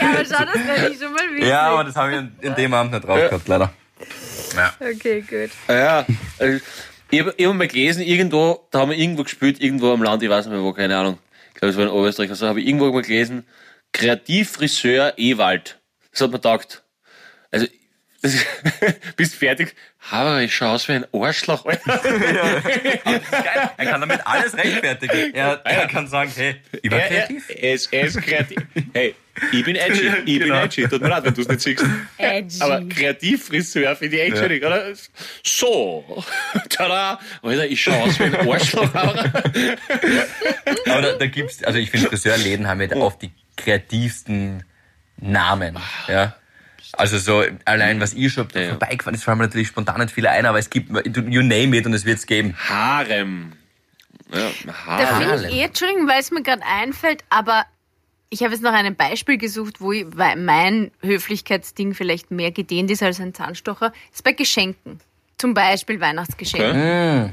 [0.00, 1.48] aber schau, das wäre ich schon mal witzig.
[1.48, 3.72] Ja, aber das habe ich in, in dem Abend nicht drauf gehabt, leider.
[4.56, 4.72] Ja.
[4.80, 5.50] Okay, gut.
[5.68, 6.06] Ja,
[6.38, 6.60] also,
[7.10, 10.30] ich habe hab mal gelesen, irgendwo, da haben wir irgendwo gespielt, irgendwo am Land, ich
[10.30, 11.18] weiß nicht mehr wo, keine Ahnung.
[11.54, 13.44] Ich glaube, es war in Oberösterreich, also habe ich irgendwo mal gelesen,
[13.92, 15.78] Kreativfriseur Ewald.
[16.12, 16.82] Das hat mir gedacht.
[17.50, 17.66] Also,
[18.22, 18.34] das,
[19.16, 19.74] bist fertig?
[20.10, 22.00] Aber ich schaue aus wie ein Arschloch, Alter.
[23.76, 25.34] Er kann damit alles rechtfertigen.
[25.34, 27.44] Er, er kann sagen, hey, ich war Er, er, kreativ.
[27.48, 28.58] er, ist, er ist kreativ.
[28.92, 29.14] Hey,
[29.52, 30.64] ich bin edgy, ich bin Genau.
[30.64, 30.88] edgy.
[30.88, 31.84] Tut mir leid, wenn du es nicht siehst.
[32.16, 32.60] Edgy.
[32.60, 34.36] Aber Kreativfriseur finde ich echt Ja.
[34.44, 34.92] schwierig, oder?
[35.46, 36.24] So.
[36.70, 37.20] Tada.
[37.42, 38.92] Alter, ich schaue aus wie ein Arschloch.
[38.94, 39.32] aber-
[40.86, 43.30] Aber da, da gibt's, also ich finde, Friseurläden haben ja oft die
[43.68, 44.64] kreativsten
[45.18, 45.76] Namen.
[46.08, 46.34] Ja.
[46.92, 48.68] Also so, allein was ihr schon Ja, ja.
[48.70, 51.84] vorbeigefahren ist, fallen mir natürlich spontan nicht viele ein, aber es gibt, you name it
[51.86, 52.56] und es wird's geben.
[52.68, 53.52] Harem.
[54.32, 55.06] Ja, Da Harem.
[55.16, 55.50] finde Harlem.
[55.50, 57.64] ich eh, Entschuldigung, weil es mir gerade einfällt, aber
[58.30, 62.90] ich habe jetzt noch ein Beispiel gesucht, wo ich, weil mein Höflichkeitsding vielleicht mehr gedehnt
[62.90, 65.00] ist als ein Zahnstocher, ist bei Geschenken.
[65.38, 67.32] Zum Beispiel Weihnachtsgeschenke.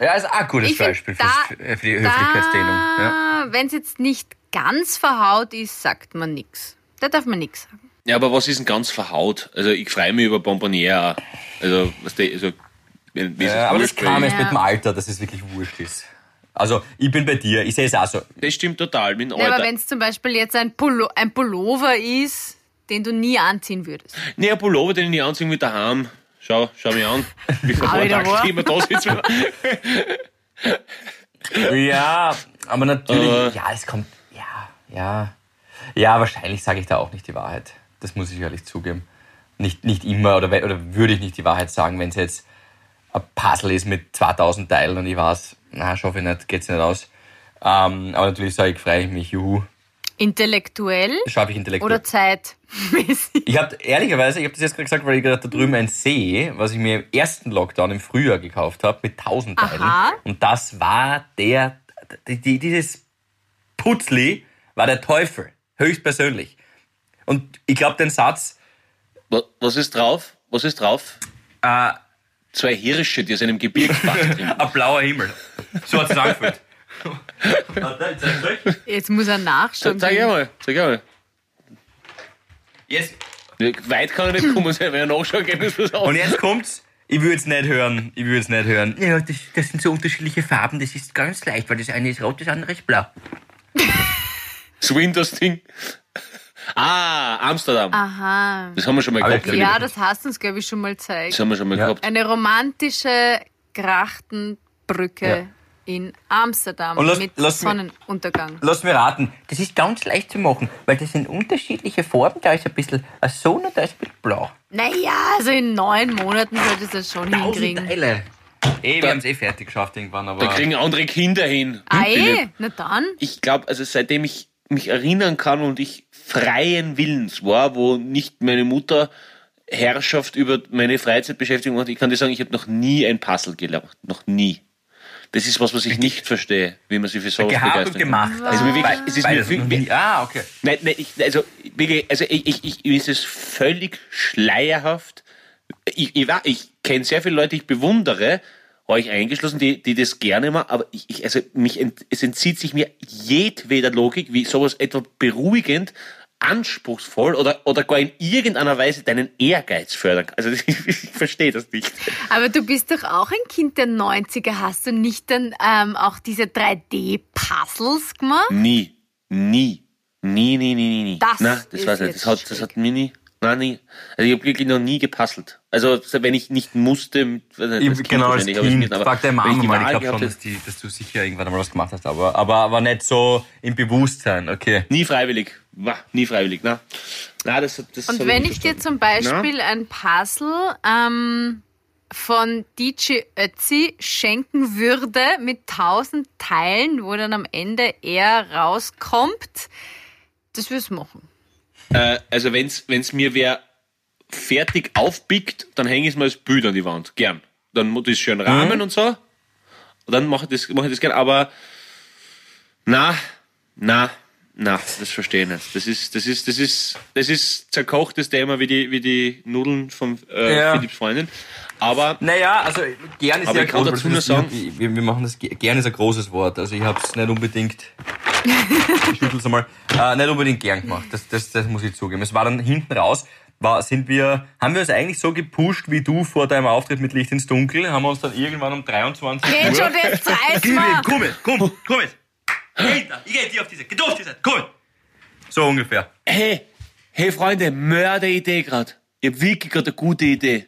[0.00, 2.68] Ja, ist auch ein gutes Ich find, Beispiel da- für, für die Höflichkeitsdehnung.
[2.68, 3.46] Ja.
[3.50, 6.76] Wenn es jetzt nicht ganz verhaut ist, sagt man nichts.
[7.00, 7.80] Da darf man nichts sagen.
[8.06, 9.50] Ja, aber was ist denn ganz verhaut?
[9.54, 11.16] Also ich freue mich über Bonboniere.
[11.16, 11.62] auch.
[11.62, 12.52] Also, was der, also,
[13.12, 15.20] wenn, wie ist es Ja, aber das kam ich- jetzt mit dem Alter, dass es
[15.20, 16.04] wirklich wurscht ist.
[16.54, 18.22] Also, ich bin bei dir, ich sehe es auch so.
[18.36, 19.14] Das stimmt total.
[19.16, 19.66] Mit dem Ja, aber Alter.
[19.66, 22.56] wenn es zum Beispiel jetzt ein, Pullo, ein Pullover ist,
[22.88, 24.16] den du nie anziehen würdest.
[24.36, 26.08] Nee, ein Pullover, den ich nicht anziehen will, daheim.
[26.50, 27.24] Schau, schau mich an.
[27.62, 27.92] Wie Ah,
[28.26, 28.42] wahr.
[28.44, 29.22] ich immer da sitze.
[31.72, 32.34] Ja,
[32.66, 33.50] aber natürlich, Äh.
[33.50, 35.32] ja, es kommt, ja, ja.
[35.94, 37.74] Ja, wahrscheinlich sage ich da auch nicht die Wahrheit.
[38.00, 39.06] Das muss ich ehrlich zugeben.
[39.58, 42.44] Nicht, nicht immer, oder, oder würde ich nicht die Wahrheit sagen, wenn es jetzt
[43.12, 46.80] ein Puzzle ist mit 2000 Teilen und ich weiß, na, schaffe ich nicht, geht's nicht
[46.80, 47.08] aus.
[47.62, 49.62] Ähm, aber natürlich sage ich, freue ich mich, juhu,
[50.20, 51.92] Intellektuell schaffe ich intellektuell.
[51.92, 53.42] oder zeitmäßig?
[53.46, 55.88] Ich habe ehrlicherweise, ich habe das jetzt gerade gesagt, weil ich gerade da drüben ein
[55.88, 59.80] sehe, was ich mir im ersten Lockdown im Frühjahr gekauft habe mit 1000 Teilen.
[59.82, 60.12] Aha.
[60.24, 61.80] Und das war der,
[62.28, 63.06] die, die, dieses
[63.78, 64.44] Putzli
[64.74, 66.56] war der Teufel, höchstpersönlich.
[67.24, 68.58] Und ich glaube, den Satz,
[69.30, 70.36] Wa- Was ist drauf?
[70.50, 71.18] Was ist drauf?
[71.62, 71.92] äh,
[72.52, 74.42] Zwei Hirsche, die aus einem Gebirgsbach trinken.
[74.50, 75.32] ein blauer Himmel.
[75.86, 76.60] So hat es angefühlt.
[77.74, 78.74] Warte, ich zeig's euch.
[78.86, 79.98] Jetzt muss er nachschauen.
[79.98, 81.02] Sag ich mal, sag ich mal.
[82.88, 83.14] Jetzt,
[83.88, 86.30] Weit kann er nicht kommen, wenn er nachschauen geht, ist was und anderes.
[86.30, 86.82] jetzt kommt's.
[87.08, 88.12] Ich würde es nicht hören.
[88.14, 88.94] Ich würde es nicht hören.
[88.98, 90.78] Ja, das, das sind so unterschiedliche Farben.
[90.80, 93.04] Das ist ganz leicht, weil das eine ist rot, das andere ist blau.
[94.80, 95.60] Das Windows-Ding.
[96.74, 97.92] Ah, Amsterdam.
[97.92, 98.72] Aha.
[98.76, 99.46] Das haben wir schon mal gehabt.
[99.46, 101.32] Ja, das hast du uns, glaube ich, schon mal gezeigt.
[101.32, 101.86] Das haben wir schon mal Ja.
[101.86, 102.04] gehabt.
[102.04, 103.40] Eine romantische
[103.74, 105.46] Grachtenbrücke Ja.
[105.84, 108.58] In Amsterdam Und lass- mit lass mir- Sonnenuntergang.
[108.60, 112.40] Lass mir raten, das ist ganz leicht zu machen, weil das sind unterschiedliche Farben.
[112.40, 114.50] Da ist ein bisschen Sonne und da ist ein bisschen blau.
[114.70, 117.86] Naja, also in neun Monaten solltest du das schon Tausend hinkriegen.
[117.88, 118.22] Teile.
[118.82, 120.40] Eh, Da- wir haben es eh fertig geschafft irgendwann, aber.
[120.46, 121.80] Da kriegen andere Kinder hin.
[121.88, 122.48] Ah, eh?
[122.58, 123.06] Na dann.
[123.18, 128.42] Ich glaube, also seitdem ich mich erinnern kann und ich freien Willens war, wo nicht
[128.42, 129.10] meine Mutter
[129.68, 133.56] Herrschaft über meine Freizeitbeschäftigung hat, ich kann dir sagen, ich habe noch nie ein Puzzle
[133.56, 133.96] gemacht.
[134.02, 134.60] Noch nie.
[135.32, 137.98] Das ist was, was ich nicht verstehe, wie man sich für sowas gehabt und begeistern
[138.00, 138.38] gemacht.
[138.38, 138.46] kann.
[138.46, 139.92] Also wirklich, es ist mir Beides wirklich.
[139.92, 140.42] Ah, okay.
[140.62, 141.44] Nein, nein, ich, also,
[141.76, 145.22] wirklich, also ich, ich, ich, mir ist es völlig schleierhaft.
[145.94, 148.40] Ich, ich, ich kenne sehr viele Leute, ich bewundere,
[148.90, 152.58] euch eingeschlossen, die, die das gerne machen, aber ich, ich also mich ent, es entzieht
[152.58, 155.94] sich mir jedweder Logik, wie sowas etwa beruhigend
[156.40, 160.34] anspruchsvoll oder, oder gar in irgendeiner Weise deinen Ehrgeiz fördern kann.
[160.38, 161.92] Also ich, ich verstehe das nicht.
[162.30, 164.58] Aber du bist doch auch ein Kind der 90er.
[164.58, 168.50] Hast du nicht dann ähm, auch diese 3D-Puzzles gemacht?
[168.50, 168.96] Nie,
[169.28, 169.84] nie,
[170.22, 171.18] nie, nie, nie, nie, nie.
[171.18, 172.16] Das Nein, das ist weiß ich nicht.
[172.16, 173.78] Das hat, das hat mir nie, nein, nie.
[174.16, 175.60] Also ich habe wirklich noch nie gepuzzelt.
[175.70, 178.78] Also wenn ich nicht musste, nicht, Ich, als Kind genau, als Kind.
[178.78, 181.46] nicht, aber Frag deine Mama mal, ich glaube schon, dass, die, dass du sicher irgendwann
[181.46, 184.84] einmal was gemacht hast, aber, aber, aber nicht so im Bewusstsein, okay.
[184.88, 185.59] Nie freiwillig.
[185.82, 186.78] Wah, nie freiwillig, ne?
[187.44, 191.62] Na, das, das Und wenn nicht ich dir zum Beispiel ein Puzzle ähm,
[192.12, 199.68] von DJ Ötzi schenken würde mit tausend Teilen, wo dann am Ende er rauskommt,
[200.52, 201.22] das würdest du machen.
[201.94, 203.62] Äh, also wenn's, wenn's mir wer
[204.28, 207.16] fertig aufpickt, dann hänge ich es mal als Bild an die Wand.
[207.16, 207.40] Gern.
[207.72, 208.82] Dann muss das schön rahmen Mhm.
[208.82, 209.06] und so.
[209.06, 209.16] Und
[210.14, 211.12] dann mache ich das, mach ich das gern.
[211.12, 211.50] Aber
[212.84, 213.14] na,
[213.76, 214.10] na,
[214.54, 215.74] na, das verstehe ich nicht.
[215.74, 219.90] Das ist, das ist, das ist, das ist zerkochtes Thema wie die, wie die Nudeln
[219.90, 220.72] von äh, Ja.
[220.74, 221.28] Philipps Freundin.
[221.78, 222.82] Aber Naja, also
[223.18, 225.78] gern ist Aber ja ich kann dazu nur sagen- wir, wir machen das, ge- gern
[225.78, 227.76] ist ein großes Wort, also ich habe es nicht unbedingt,
[229.12, 229.66] ich schüttel's einmal,
[229.98, 232.20] äh, nicht unbedingt gern gemacht, das, das, das muss ich zugeben.
[232.20, 233.24] Es war dann hinten raus,
[233.60, 237.14] war, sind wir, haben wir uns eigentlich so gepusht wie du vor deinem Auftritt mit
[237.14, 239.74] Licht ins Dunkel, haben wir uns dann irgendwann um 23 Geht Uhr...
[239.74, 240.96] schon, jetzt reiß Geh mal.
[240.96, 242.00] mit, komm mit, komm, komm
[242.76, 244.66] da, ich geh dir auf diese, geh auf diese, komm mit.
[245.48, 246.10] So ungefähr.
[246.24, 246.66] Hey,
[247.12, 248.98] hey Freunde, Mörderidee grad.
[249.20, 250.66] Ich hab wirklich gerade eine gute Idee.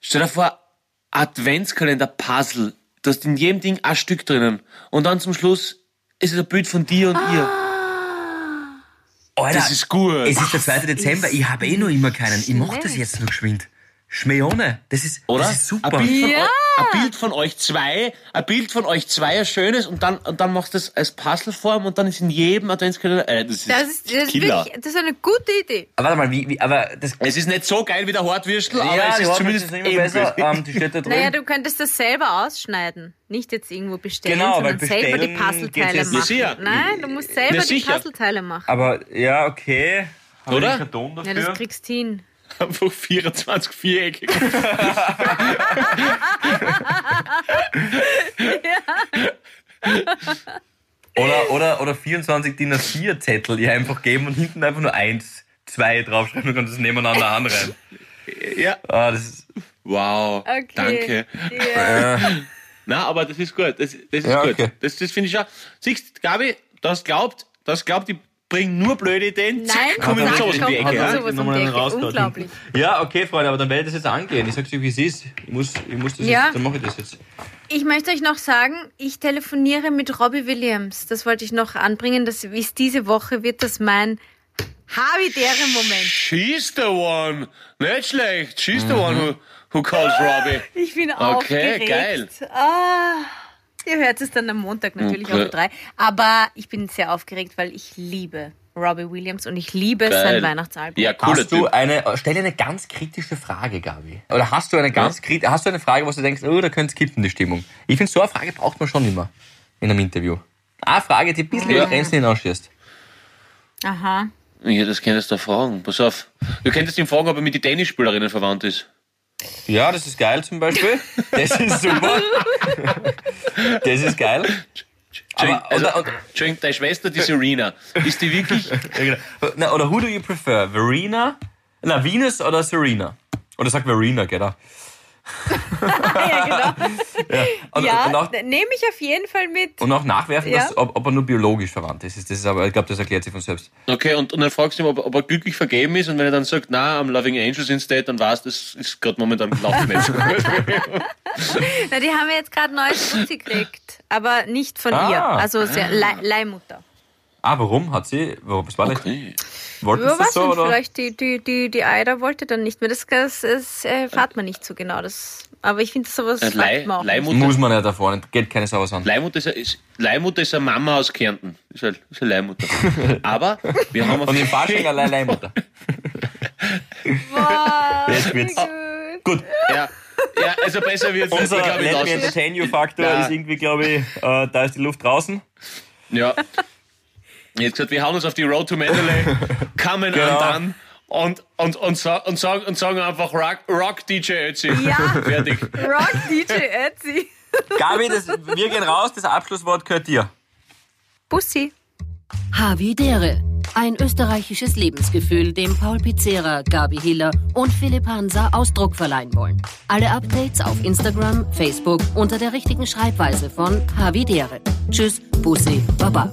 [0.00, 0.60] Stell dir vor,
[1.10, 2.74] Adventskalender-Puzzle.
[3.02, 4.60] Du hast in jedem Ding ein Stück drinnen.
[4.90, 5.80] Und dann zum Schluss
[6.18, 7.50] ist es ein Bild von dir und ihr.
[9.36, 10.14] Alter, Das ist gut.
[10.14, 10.86] Es ist der 2.
[10.86, 12.40] Dezember, ich habe eh noch immer keinen.
[12.40, 13.68] Ich mach das jetzt noch geschwind.
[14.16, 15.42] Schmeone, das ist, Oder?
[15.42, 15.98] das ist super.
[15.98, 16.38] Ein Bild, von Ja.
[16.44, 16.48] eu-
[16.84, 20.40] ein Bild von euch zwei, ein Bild von euch zwei, ein schönes, und dann, und
[20.40, 23.68] dann machst du das als Puzzleform und dann ist in jedem Adventskalender, äh, das ist,
[23.70, 25.88] Das ist, das, ist wirklich, das ist eine gute Idee.
[25.96, 28.80] Aber warte mal, wie, wie, aber das, Es ist nicht so geil wie der Hartwürstel,
[28.80, 30.34] aber ja, es die ist zumindest ist immer besser.
[30.38, 31.10] Ähm, die steht da drin.
[31.12, 33.14] Naja, du könntest das selber ausschneiden.
[33.28, 35.36] Nicht jetzt irgendwo bestellen, Genau, sondern weil selber die bestellen
[35.70, 36.22] Puzzleteile machen.
[36.22, 36.56] sicher.
[36.60, 37.80] Nein, du musst selber die.
[37.80, 38.64] Puzzleteile machen.
[38.68, 40.06] aber ja, okay.
[40.46, 40.78] Oder?
[40.78, 41.34] Ja, dafür?
[41.34, 42.22] das kriegst du hin.
[42.58, 44.30] Einfach 24 viereckig.
[51.16, 55.44] oder, oder, oder 24 DIN A4 Zettel, die einfach geben und hinten einfach nur eins,
[55.66, 57.74] zwei draufschreiben und kannst das nebeneinander anreihen.
[58.56, 58.76] ja.
[58.88, 59.46] Ah, das ist,
[59.86, 60.40] Wow.
[60.46, 60.66] Okay.
[60.74, 61.26] Danke.
[61.76, 62.18] Ja.
[62.86, 63.74] Na, aber das ist gut.
[63.78, 64.52] Das, das ist Ja, gut.
[64.52, 64.70] okay.
[64.80, 65.44] Das, das finde ich auch.
[65.80, 68.16] Siehst, Gabi, das glaubt, das glaubt, ich
[68.54, 69.64] bringe nur blöde Ideen.
[69.64, 70.94] Nein, komm ich mit nein, sowas um die Ecke.
[70.94, 71.12] Ja?
[71.12, 71.96] sowas um die Ecke.
[72.06, 72.46] Unglaublich.
[72.76, 74.48] Ja, okay, Freunde, aber dann werde ich das jetzt angehen.
[74.48, 75.24] Ich sag's dir, wie es ist.
[75.46, 76.44] Ich muss, ich muss das Ja.
[76.46, 77.18] jetzt, dann mache ich das jetzt.
[77.68, 81.06] Ich möchte euch noch sagen, ich telefoniere mit Robbie Williams.
[81.06, 82.24] Das wollte ich noch anbringen.
[82.26, 84.18] Das ist diese Woche wird das mein
[84.88, 86.04] habitäre Moment.
[86.04, 87.48] She's the one.
[87.78, 88.60] Nicht schlecht.
[88.60, 89.34] She's the one who,
[89.72, 90.60] who calls Robbie.
[90.74, 91.88] Ich bin Okay, aufgeregt.
[91.88, 92.28] geil.
[92.52, 93.16] Ah,
[93.86, 95.44] ihr hört es dann am Montag natürlich Okay.
[95.44, 95.70] um drei.
[95.96, 100.22] Aber ich bin sehr aufgeregt, weil ich liebe Robbie Williams und ich liebe Geil.
[100.24, 101.00] sein Weihnachtsalbum.
[101.02, 104.20] Ja, cooler Hast du eine, stell dir eine ganz kritische Frage, Gabi.
[104.30, 106.68] Oder hast du eine ganz krit- hast du eine Frage, wo du denkst, oh, da
[106.70, 107.64] könnte es kippen, die Stimmung.
[107.86, 109.30] Ich finde, so eine Frage braucht man schon immer
[109.80, 110.38] in einem Interview.
[110.82, 111.76] Eine Frage, die ein bisschen Ja.
[111.78, 112.70] über Grenzen hinausschießt.
[113.84, 114.28] Aha.
[114.64, 115.82] Ja, das könntest du fragen.
[115.82, 116.28] Pass auf.
[116.64, 118.88] Du könntest ihn fragen, ob er mit den Tennisspielerinnen verwandt ist.
[119.66, 120.98] Ja, das ist geil zum Beispiel.
[121.30, 122.22] Das ist super.
[123.84, 124.44] Das ist geil.
[125.30, 127.74] Entschuldigung, Aber- also, und- Entschuldigung, deine Schwester, die Serena,
[128.04, 128.70] ist die wirklich.
[128.96, 129.16] Genau.
[129.56, 130.68] Na, oder who do you prefer?
[130.70, 131.38] Verena?
[131.82, 133.16] Na, Venus oder Serena?
[133.58, 134.54] Oder sag Verena, genau.
[135.80, 136.88] Ja, genau.
[137.72, 139.80] Und, ja, und, auch, nehme ich auf jeden Fall mit.
[139.80, 140.58] und auch nachwerfen, Ja.
[140.60, 142.16] dass, ob, ob er nur biologisch verwandt ist.
[142.16, 143.70] Das ist aber, ich glaube, das erklärt sich von selbst.
[143.86, 146.26] Okay, und, und dann fragst du ihn, ob, ob er glücklich vergeben ist, und wenn
[146.26, 149.50] er dann sagt, na, I'm loving angels instead, dann weißt du, das ist gerade momentan
[149.62, 150.10] laufen nicht.
[151.90, 153.98] Na, die haben wir jetzt gerade neues Fuzzi gekriegt.
[154.08, 155.10] Aber nicht von Ah.
[155.10, 155.24] ihr.
[155.24, 156.82] Also sehr Leih- Leihmutter.
[157.42, 159.00] Ah, warum hat sie, warum, was war das?
[159.00, 159.34] Okay.
[159.84, 160.50] Wollten Ja, sie das was so, denn?
[160.50, 160.66] oder?
[160.66, 162.88] Vielleicht die, die, die, die Eider wollte dann nicht mehr.
[162.90, 165.02] Das, das, das äh, erfahrt man nicht so genau.
[165.02, 167.06] Das, aber ich finde, sowas Äh, Leih, man.
[167.06, 169.04] Leihmutter, Muss man ja da vorne, geht keine Sau was an.
[169.04, 171.58] Leihmutter, ist, eine- ist, Leihmutter ist eine Mama aus Kärnten.
[171.70, 172.66] Ist eine, ist eine Leihmutter.
[173.22, 173.58] Aber
[173.92, 175.52] wir haben auf Und im Fasching allein Leihmutter.
[177.04, 178.54] Wow, Jetzt wird's.
[178.54, 178.68] gut.
[179.24, 179.88] Gut, Ja,
[180.38, 182.10] ja, also besser wird es unser Let Me.
[182.10, 183.22] Entertain You Faktor Ja.
[183.22, 185.40] ist irgendwie, glaube ich, äh, da ist die Luft draußen.
[186.10, 186.34] Ja.
[187.58, 189.24] Jetzt gesagt, wir hauen uns auf die Road to Mandalay,
[189.82, 190.38] kommen Genau.
[190.38, 190.74] an
[191.06, 194.68] und, und, und, sa- und, sagen, und sagen einfach Rock, Rock DJ Ötzi.
[194.68, 194.96] Ja.
[195.24, 195.62] Fertig.
[195.62, 196.52] Rock DJ
[196.86, 197.28] Ötzi.
[197.78, 200.28] Gabi, das, wir gehen raus, das Abschlusswort gehört dir.
[201.28, 201.72] Bussi.
[202.52, 203.40] Havidere.
[203.76, 209.60] Ein österreichisches Lebensgefühl, dem Paul Pizzera, Gabi Hiller und Philipp Hansa Ausdruck verleihen wollen.
[209.88, 214.60] Alle Updates auf Instagram, Facebook unter der richtigen Schreibweise von Havidere.
[214.90, 216.30] Tschüss, Bussi, Baba.